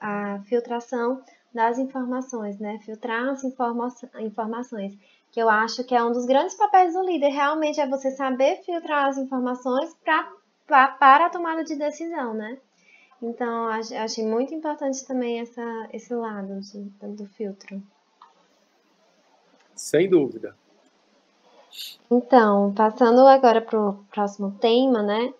[0.00, 1.22] a filtração
[1.52, 2.78] das informações, né?
[2.80, 3.88] Filtrar as informa
[4.20, 4.96] informações,
[5.30, 8.62] que eu acho que é um dos grandes papéis do líder, realmente é você saber
[8.64, 10.32] filtrar as informações pra,
[10.66, 12.58] pra para a tomada de decisão, né?
[13.20, 16.80] Então, achei muito importante também essa, esse lado de,
[17.16, 17.82] do filtro.
[19.74, 20.54] Sem dúvida.
[22.10, 25.34] Então, passando agora para o próximo tema, né?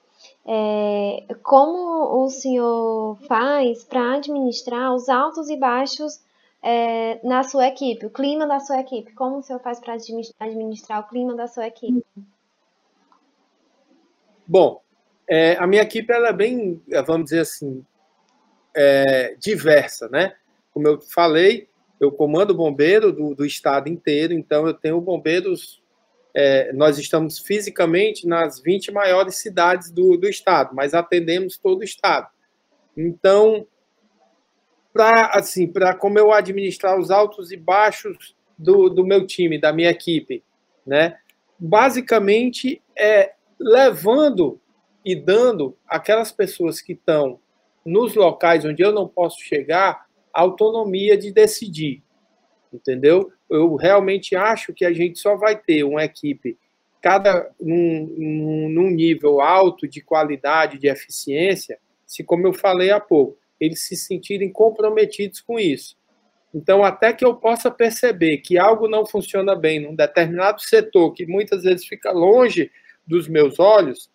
[0.51, 6.23] É, como o senhor faz para administrar os altos e baixos
[6.63, 9.13] é, na sua equipe, o clima da sua equipe?
[9.13, 9.93] Como o senhor faz para
[10.41, 12.03] administrar o clima da sua equipe?
[14.47, 14.81] Bom,
[15.29, 17.85] é, a minha equipe ela é bem, vamos dizer assim,
[18.75, 20.35] é, diversa, né?
[20.73, 21.69] Como eu falei,
[22.01, 25.83] eu comando bombeiro do, do estado inteiro, então eu tenho bombeiros
[26.35, 31.85] é, nós estamos fisicamente nas 20 maiores cidades do, do estado, mas atendemos todo o
[31.85, 32.29] estado.
[32.97, 33.67] Então,
[34.93, 39.73] para assim, para como eu administrar os altos e baixos do, do meu time, da
[39.73, 40.43] minha equipe,
[40.87, 41.19] né?
[41.59, 44.61] Basicamente é levando
[45.05, 47.41] e dando aquelas pessoas que estão
[47.85, 52.03] nos locais onde eu não posso chegar autonomia de decidir,
[52.73, 53.33] entendeu?
[53.49, 56.59] Eu realmente acho que a gente só vai ter uma equipe
[57.01, 63.39] cada num, num nível alto de qualidade, de eficiência, se como eu falei há pouco,
[63.61, 65.97] eles se sentirem comprometidos com isso.
[66.55, 71.27] Então, até que eu possa perceber que algo não funciona bem num determinado setor, que
[71.27, 72.71] muitas vezes fica longe
[73.07, 74.11] dos meus olhos,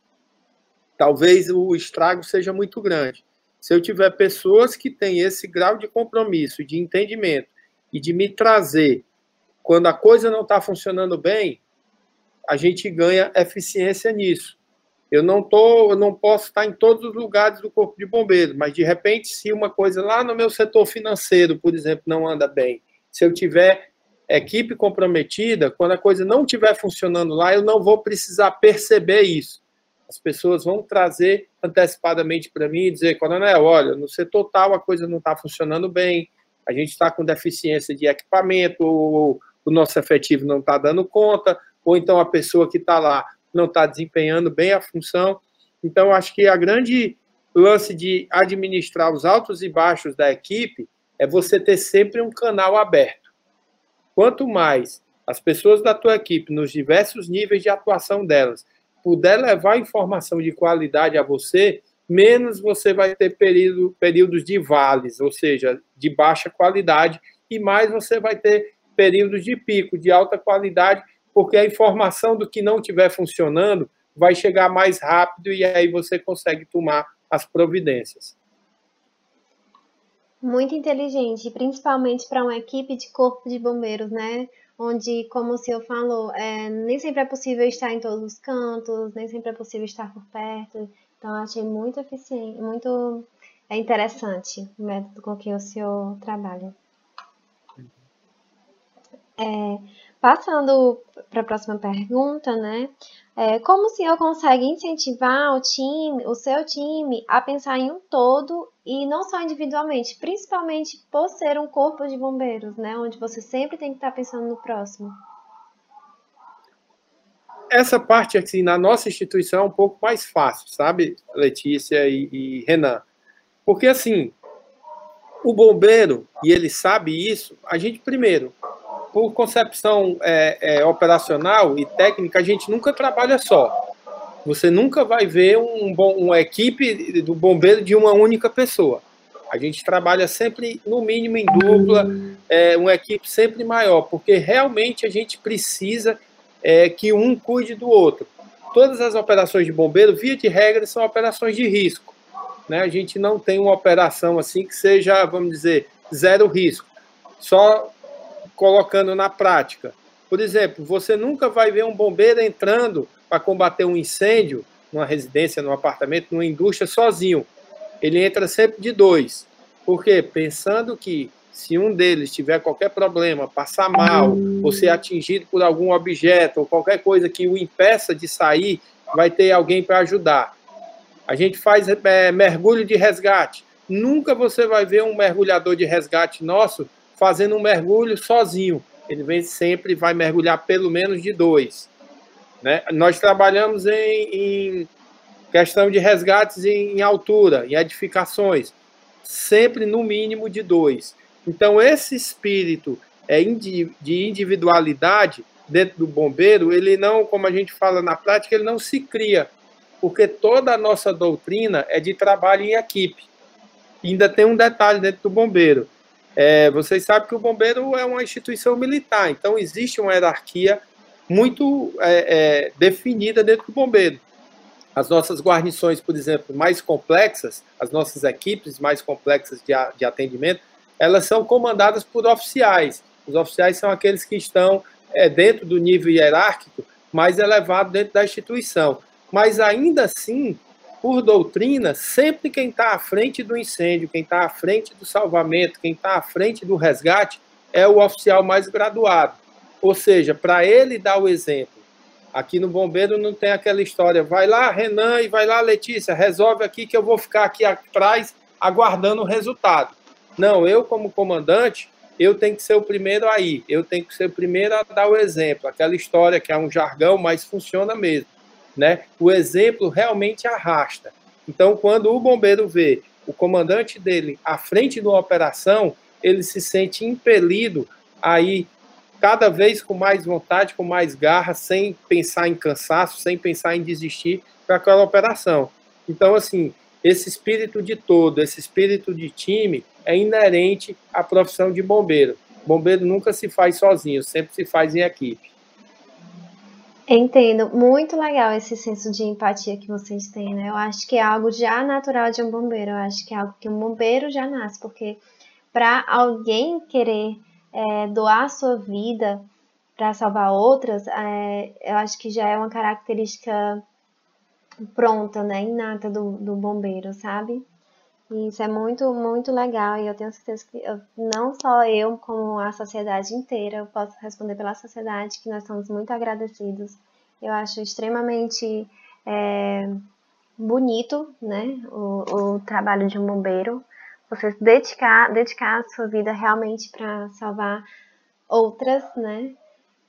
[0.98, 3.24] talvez o estrago seja muito grande.
[3.60, 7.48] Se eu tiver pessoas que têm esse grau de compromisso, de entendimento
[7.92, 9.06] e de me trazer
[9.64, 11.62] quando a coisa não está funcionando bem,
[12.48, 14.60] a gente ganha eficiência nisso.
[15.10, 18.56] Eu não tô, eu não posso estar em todos os lugares do corpo de bombeiros,
[18.56, 22.48] mas de repente, se uma coisa lá no meu setor financeiro, por exemplo, não anda
[22.48, 23.92] bem, se eu tiver
[24.28, 29.62] equipe comprometida, quando a coisa não estiver funcionando lá, eu não vou precisar perceber isso.
[30.10, 34.80] As pessoas vão trazer antecipadamente para mim e dizer, coronel, olha, no setor tal a
[34.80, 36.30] coisa não está funcionando bem,
[36.68, 41.58] a gente está com deficiência de equipamento, o, o nosso efetivo não está dando conta,
[41.84, 45.40] ou então a pessoa que está lá não está desempenhando bem a função.
[45.84, 47.18] Então, acho que a grande
[47.54, 50.90] lance de administrar os altos e baixos da equipe
[51.20, 53.32] é você ter sempre um canal aberto.
[54.16, 58.66] Quanto mais as pessoas da tua equipe, nos diversos níveis de atuação delas,
[59.04, 65.20] puder levar informação de qualidade a você, menos você vai ter período, períodos de vales,
[65.20, 70.38] ou seja, de baixa qualidade, e mais você vai ter períodos de pico, de alta
[70.38, 75.90] qualidade, porque a informação do que não estiver funcionando vai chegar mais rápido e aí
[75.90, 78.38] você consegue tomar as providências.
[80.42, 84.48] Muito inteligente, principalmente para uma equipe de corpo de bombeiros, né?
[84.78, 89.14] Onde, como o senhor falou, é, nem sempre é possível estar em todos os cantos,
[89.14, 90.90] nem sempre é possível estar por perto.
[91.18, 93.24] Então, achei muito eficiente, muito
[93.70, 96.76] é interessante o método com que o senhor trabalha.
[99.38, 99.78] É,
[100.24, 102.88] Passando para a próxima pergunta, né?
[103.36, 108.00] É, como o senhor consegue incentivar o time, o seu time, a pensar em um
[108.10, 112.98] todo e não só individualmente, principalmente por ser um corpo de bombeiros, né?
[112.98, 115.12] Onde você sempre tem que estar pensando no próximo.
[117.70, 122.66] Essa parte, assim, na nossa instituição é um pouco mais fácil, sabe, Letícia e, e
[122.66, 123.02] Renan?
[123.66, 124.32] Porque, assim,
[125.44, 128.54] o bombeiro, e ele sabe isso, a gente, primeiro,
[129.14, 133.72] por concepção é, é, operacional e técnica, a gente nunca trabalha só.
[134.46, 139.02] Você nunca vai ver um, uma equipe do bombeiro de uma única pessoa.
[139.52, 142.10] A gente trabalha sempre, no mínimo, em dupla,
[142.50, 146.18] é, uma equipe sempre maior, porque realmente a gente precisa
[146.64, 148.26] é, que um cuide do outro.
[148.74, 152.16] Todas as operações de bombeiro, via de regra, são operações de risco.
[152.68, 152.82] Né?
[152.82, 156.88] A gente não tem uma operação assim que seja, vamos dizer, zero risco.
[157.40, 157.94] Só
[158.56, 159.94] colocando na prática.
[160.30, 165.62] Por exemplo, você nunca vai ver um bombeiro entrando para combater um incêndio numa residência,
[165.62, 167.46] num apartamento, numa indústria sozinho.
[168.02, 169.48] Ele entra sempre de dois.
[169.86, 170.22] Por quê?
[170.22, 175.92] Pensando que se um deles tiver qualquer problema, passar mal, ou ser atingido por algum
[175.92, 178.82] objeto, ou qualquer coisa que o impeça de sair,
[179.16, 180.58] vai ter alguém para ajudar.
[181.28, 183.64] A gente faz é, mergulho de resgate.
[183.88, 186.90] Nunca você vai ver um mergulhador de resgate nosso
[187.24, 188.84] fazendo um mergulho sozinho.
[189.08, 191.90] Ele vem sempre vai mergulhar pelo menos de dois.
[192.62, 192.84] Né?
[192.92, 194.88] Nós trabalhamos em, em
[195.50, 198.74] questão de resgates em, em altura, em edificações,
[199.24, 201.16] sempre no mínimo de dois.
[201.48, 208.02] Então, esse espírito é de individualidade dentro do bombeiro, ele não, como a gente fala
[208.02, 209.50] na prática, ele não se cria,
[210.02, 213.24] porque toda a nossa doutrina é de trabalho em equipe.
[214.04, 215.88] E ainda tem um detalhe dentro do bombeiro.
[216.36, 220.82] É, vocês sabem que o bombeiro é uma instituição militar, então existe uma hierarquia
[221.30, 224.20] muito é, é, definida dentro do bombeiro.
[224.96, 230.62] As nossas guarnições, por exemplo, mais complexas, as nossas equipes mais complexas de, de atendimento,
[231.00, 233.04] elas são comandadas por oficiais.
[233.28, 238.24] Os oficiais são aqueles que estão é, dentro do nível hierárquico mais elevado dentro da
[238.24, 239.00] instituição.
[239.32, 240.58] Mas ainda assim,
[241.04, 245.80] por doutrina, sempre quem está à frente do incêndio, quem está à frente do salvamento,
[245.80, 247.40] quem está à frente do resgate,
[247.72, 249.34] é o oficial mais graduado.
[249.82, 251.84] Ou seja, para ele dar o exemplo
[252.34, 256.64] Aqui no Bombeiro não tem aquela história, vai lá, Renan, e vai lá, Letícia, resolve
[256.64, 259.96] aqui que eu vou ficar aqui atrás aguardando o resultado.
[260.36, 261.88] Não, eu, como comandante,
[262.18, 264.82] eu tenho que ser o primeiro a ir, eu tenho que ser o primeiro a
[264.82, 265.70] dar o exemplo.
[265.70, 268.26] Aquela história que é um jargão, mas funciona mesmo.
[268.76, 269.02] Né?
[269.20, 271.14] O exemplo realmente arrasta.
[271.48, 276.60] Então, quando o bombeiro vê o comandante dele à frente de uma operação, ele se
[276.60, 277.88] sente impelido
[278.22, 278.68] a ir
[279.20, 283.84] cada vez com mais vontade, com mais garra, sem pensar em cansaço, sem pensar em
[283.84, 285.70] desistir para aquela operação.
[286.10, 291.82] Então, assim, esse espírito de todo, esse espírito de time é inerente à profissão de
[291.82, 292.38] bombeiro.
[292.66, 295.53] Bombeiro nunca se faz sozinho, sempre se faz em equipe.
[297.08, 300.70] Entendo, muito legal esse senso de empatia que vocês têm, né?
[300.70, 303.54] Eu acho que é algo já natural de um bombeiro, eu acho que é algo
[303.60, 305.18] que um bombeiro já nasce, porque
[305.74, 307.36] para alguém querer
[307.74, 309.44] é, doar sua vida
[309.98, 313.84] para salvar outras, é, eu acho que já é uma característica
[314.96, 317.66] pronta, né, inata do, do bombeiro, sabe?
[318.48, 322.60] Isso é muito, muito legal e eu tenho certeza que eu, não só eu, como
[322.60, 326.98] a sociedade inteira, eu posso responder pela sociedade que nós estamos muito agradecidos.
[327.42, 328.90] Eu acho extremamente
[329.26, 329.90] é,
[330.58, 333.84] bonito, né, o, o trabalho de um bombeiro
[334.36, 337.84] você dedicar, dedicar a sua vida realmente para salvar
[338.48, 339.56] outras, né?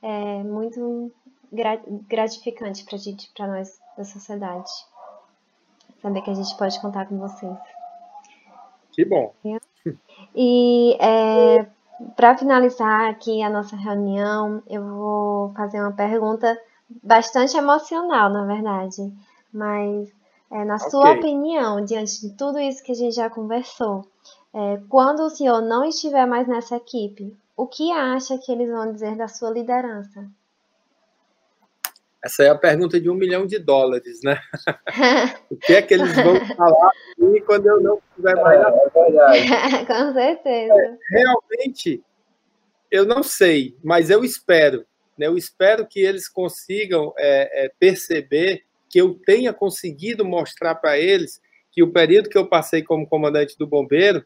[0.03, 1.13] É muito
[2.09, 4.71] gratificante para gente, para nós da sociedade.
[6.03, 7.57] Saber que a gente pode contar com vocês.
[8.95, 9.35] Que bom.
[10.37, 11.67] E é,
[12.17, 16.59] para finalizar aqui a nossa reunião, eu vou fazer uma pergunta
[17.03, 19.13] bastante emocional, na verdade.
[19.53, 20.13] Mas,
[20.51, 20.91] é, na okay.
[20.91, 24.05] sua opinião, diante de tudo isso que a gente já conversou,
[24.53, 28.93] é, quando o senhor não estiver mais nessa equipe, o que acha que eles vão
[28.93, 30.29] dizer da sua liderança?
[32.25, 34.41] Essa é a pergunta de um milhão de dólares, né?
[35.51, 36.91] o que é que eles vão falar
[37.47, 39.87] quando eu não estiver mais na é, verdade.
[39.87, 40.75] Com certeza.
[40.75, 42.03] É, realmente,
[42.91, 44.87] eu não sei, mas eu espero.
[45.19, 45.27] Né?
[45.27, 51.43] Eu espero que eles consigam é, é, perceber que eu tenha conseguido mostrar para eles
[51.71, 54.25] que o período que eu passei como comandante do bombeiro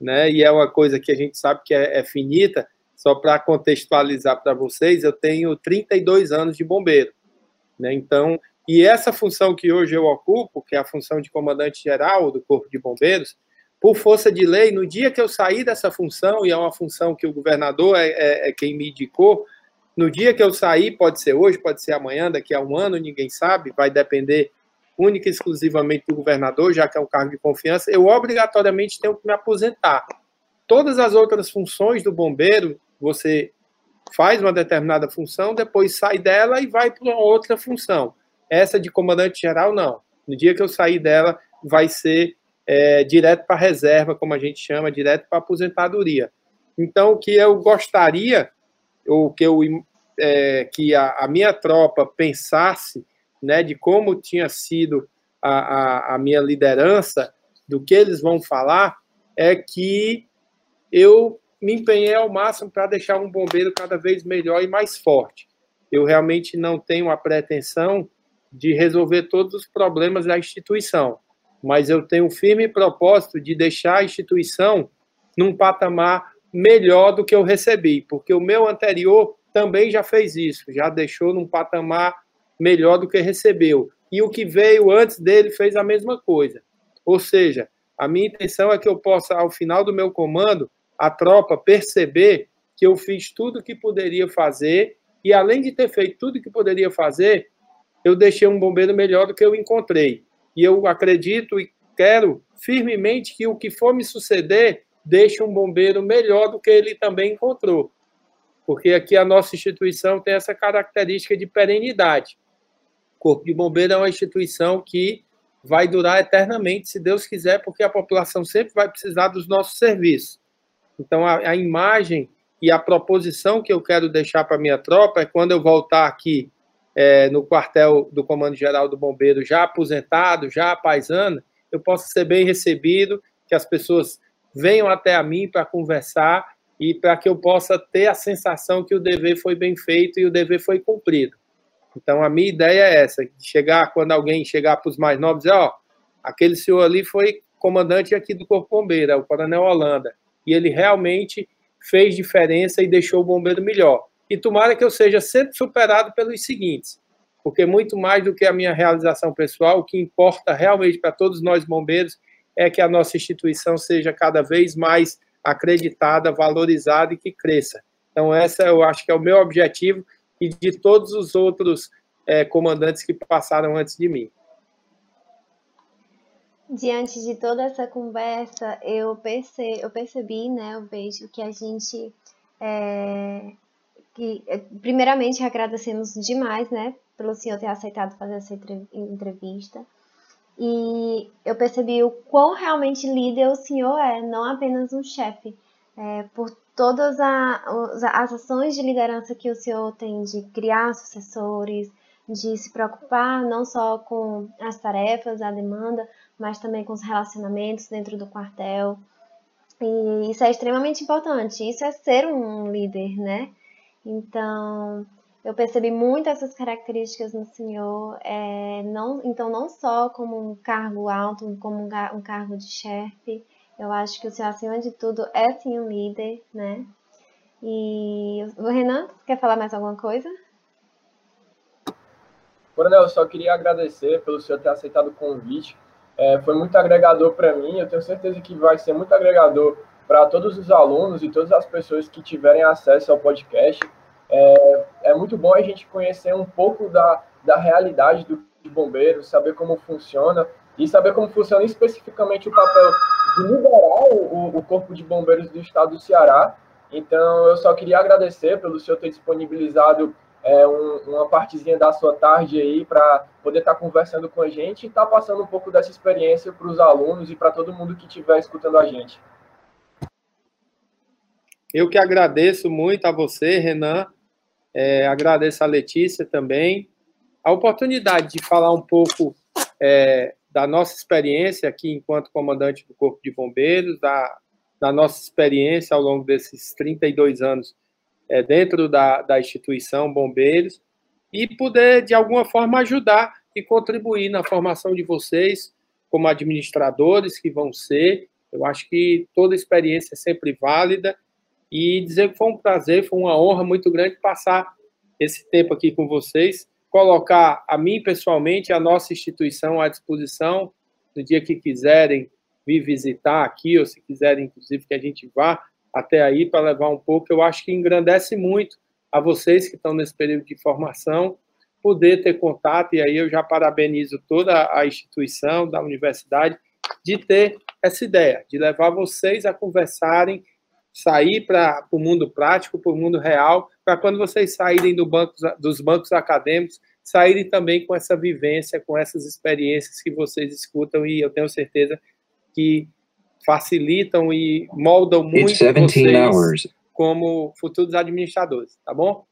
[0.00, 0.30] né?
[0.30, 2.66] E é uma coisa que a gente sabe que é, é finita.
[2.94, 7.12] Só para contextualizar para vocês, eu tenho 32 anos de bombeiro,
[7.78, 7.92] né?
[7.92, 12.30] Então, e essa função que hoje eu ocupo, que é a função de comandante geral
[12.30, 13.36] do Corpo de Bombeiros,
[13.80, 17.14] por força de lei, no dia que eu saí dessa função, e é uma função
[17.14, 19.44] que o governador é, é, é quem me indicou,
[19.96, 22.96] no dia que eu sair, pode ser hoje, pode ser amanhã, daqui a um ano,
[22.96, 24.50] ninguém sabe, vai depender
[24.96, 29.14] única e exclusivamente do governador, já que é um cargo de confiança, eu obrigatoriamente tenho
[29.14, 30.06] que me aposentar.
[30.66, 33.52] Todas as outras funções do bombeiro, você
[34.12, 38.14] faz uma determinada função, depois sai dela e vai para outra função.
[38.50, 40.00] Essa de comandante geral, não.
[40.26, 42.36] No dia que eu sair dela, vai ser
[42.66, 46.30] é, direto para reserva, como a gente chama, direto para aposentadoria.
[46.78, 48.50] Então, o que eu gostaria,
[49.06, 49.60] ou que, eu,
[50.18, 53.04] é, que a, a minha tropa pensasse
[53.42, 55.08] né, de como tinha sido
[55.40, 57.32] a, a, a minha liderança,
[57.66, 58.96] do que eles vão falar,
[59.36, 60.26] é que
[60.92, 65.48] eu me empenhei ao máximo para deixar um bombeiro cada vez melhor e mais forte.
[65.90, 68.06] Eu realmente não tenho a pretensão
[68.52, 71.18] de resolver todos os problemas da instituição,
[71.62, 74.90] mas eu tenho um firme propósito de deixar a instituição
[75.38, 80.64] num patamar melhor do que eu recebi, porque o meu anterior também já fez isso,
[80.68, 82.14] já deixou num patamar
[82.60, 83.88] melhor do que recebeu.
[84.12, 86.62] E o que veio antes dele fez a mesma coisa.
[87.06, 91.10] Ou seja, a minha intenção é que eu possa, ao final do meu comando, a
[91.10, 96.18] tropa perceber que eu fiz tudo o que poderia fazer e, além de ter feito
[96.18, 97.48] tudo o que poderia fazer,
[98.04, 100.24] eu deixei um bombeiro melhor do que eu encontrei.
[100.56, 106.02] E eu acredito e quero firmemente que o que for me suceder deixe um bombeiro
[106.02, 107.92] melhor do que ele também encontrou.
[108.66, 112.38] Porque aqui a nossa instituição tem essa característica de perenidade.
[113.18, 115.24] Corpo de Bombeiro é uma instituição que
[115.62, 120.38] vai durar eternamente, se Deus quiser, porque a população sempre vai precisar dos nossos serviços.
[120.98, 122.28] Então, a, a imagem
[122.60, 126.06] e a proposição que eu quero deixar para a minha tropa é quando eu voltar
[126.06, 126.50] aqui
[126.94, 132.24] é, no quartel do Comando Geral do Bombeiro, já aposentado, já paisano, eu possa ser
[132.24, 134.20] bem recebido, que as pessoas
[134.54, 136.46] venham até a mim para conversar
[136.78, 140.24] e para que eu possa ter a sensação que o dever foi bem feito e
[140.24, 141.36] o dever foi cumprido.
[141.96, 145.54] Então, a minha ideia é essa: chegar, quando alguém chegar para os mais novos, dizer,
[145.54, 145.72] ó,
[146.22, 150.14] aquele senhor ali foi comandante aqui do Corpo Bombeiro, é o Coronel Holanda,
[150.46, 151.48] e ele realmente
[151.80, 154.06] fez diferença e deixou o bombeiro melhor.
[154.28, 157.00] E tomara que eu seja sempre superado pelos seguintes:
[157.42, 161.42] porque muito mais do que a minha realização pessoal, o que importa realmente para todos
[161.42, 162.18] nós bombeiros
[162.56, 167.82] é que a nossa instituição seja cada vez mais acreditada, valorizada e que cresça.
[168.10, 170.06] Então, essa eu acho que é o meu objetivo
[170.40, 171.90] e de todos os outros
[172.26, 174.30] é, comandantes que passaram antes de mim.
[176.68, 182.12] Diante de toda essa conversa, eu, perce, eu percebi, né, eu vejo que a gente,
[182.58, 183.52] é,
[184.14, 188.58] que, é, primeiramente, agradecemos demais, né, pelo senhor ter aceitado fazer essa
[188.92, 189.84] entrevista.
[190.58, 195.54] E eu percebi o quão realmente líder o senhor é, não apenas um chefe,
[195.96, 197.62] é, por todas a,
[198.12, 201.90] as ações de liderança que o senhor tem de criar sucessores,
[202.28, 206.08] de se preocupar não só com as tarefas, a demanda,
[206.38, 208.98] mas também com os relacionamentos dentro do quartel.
[209.80, 211.68] E isso é extremamente importante.
[211.68, 213.50] Isso é ser um líder, né?
[214.04, 215.06] Então,
[215.44, 218.18] eu percebi muito essas características no senhor.
[218.22, 223.44] É, não, então, não só como um cargo alto, como um, um cargo de chefe.
[223.78, 226.86] Eu acho que o senhor, acima de tudo, é sim um líder, né?
[227.62, 230.28] E o Renan, quer falar mais alguma coisa?
[232.74, 235.76] Coronel, eu só queria agradecer pelo senhor ter aceitado o convite.
[236.16, 237.78] É, foi muito agregador para mim.
[237.78, 241.66] Eu tenho certeza que vai ser muito agregador para todos os alunos e todas as
[241.66, 243.80] pessoas que tiverem acesso ao podcast.
[244.30, 249.54] É, é muito bom a gente conhecer um pouco da, da realidade do bombeiro, saber
[249.54, 250.46] como funciona
[250.78, 252.90] e saber como funciona especificamente o papel
[253.36, 256.56] de liderar o, o Corpo de Bombeiros do Estado do Ceará.
[256.90, 262.14] Então, eu só queria agradecer pelo senhor ter disponibilizado é, um, uma partezinha da sua
[262.16, 265.46] tarde aí para poder estar tá conversando com a gente e estar tá passando um
[265.46, 269.18] pouco dessa experiência para os alunos e para todo mundo que estiver escutando a gente.
[271.72, 274.06] Eu que agradeço muito a você, Renan,
[274.72, 276.90] é, agradeço a Letícia também,
[277.42, 279.34] a oportunidade de falar um pouco
[279.80, 284.38] é, da nossa experiência aqui enquanto comandante do Corpo de Bombeiros, da,
[284.78, 287.74] da nossa experiência ao longo desses 32 anos
[288.34, 290.82] é, dentro da, da instituição Bombeiros
[291.32, 295.72] e poder, de alguma forma, ajudar e contribuir na formação de vocês
[296.10, 298.28] como administradores que vão ser.
[298.50, 301.16] Eu acho que toda experiência é sempre válida
[301.70, 304.74] e dizer que foi um prazer, foi uma honra muito grande passar
[305.20, 310.72] esse tempo aqui com vocês, colocar a mim pessoalmente, a nossa instituição à disposição
[311.14, 312.28] no dia que quiserem
[312.66, 315.62] vir visitar aqui, ou se quiserem, inclusive, que a gente vá
[315.94, 318.76] até aí para levar um pouco, eu acho que engrandece muito
[319.12, 321.38] a vocês que estão nesse período de formação,
[321.80, 326.58] poder ter contato, e aí eu já parabenizo toda a instituição da universidade
[327.04, 330.42] de ter essa ideia, de levar vocês a conversarem,
[330.92, 335.34] sair para o mundo prático, para o mundo real, para quando vocês saírem do banco,
[335.58, 341.20] dos bancos acadêmicos, saírem também com essa vivência, com essas experiências que vocês escutam, e
[341.20, 342.00] eu tenho certeza
[342.54, 342.88] que
[343.44, 349.24] facilitam e moldam muito vocês como futuros administradores, tá bom?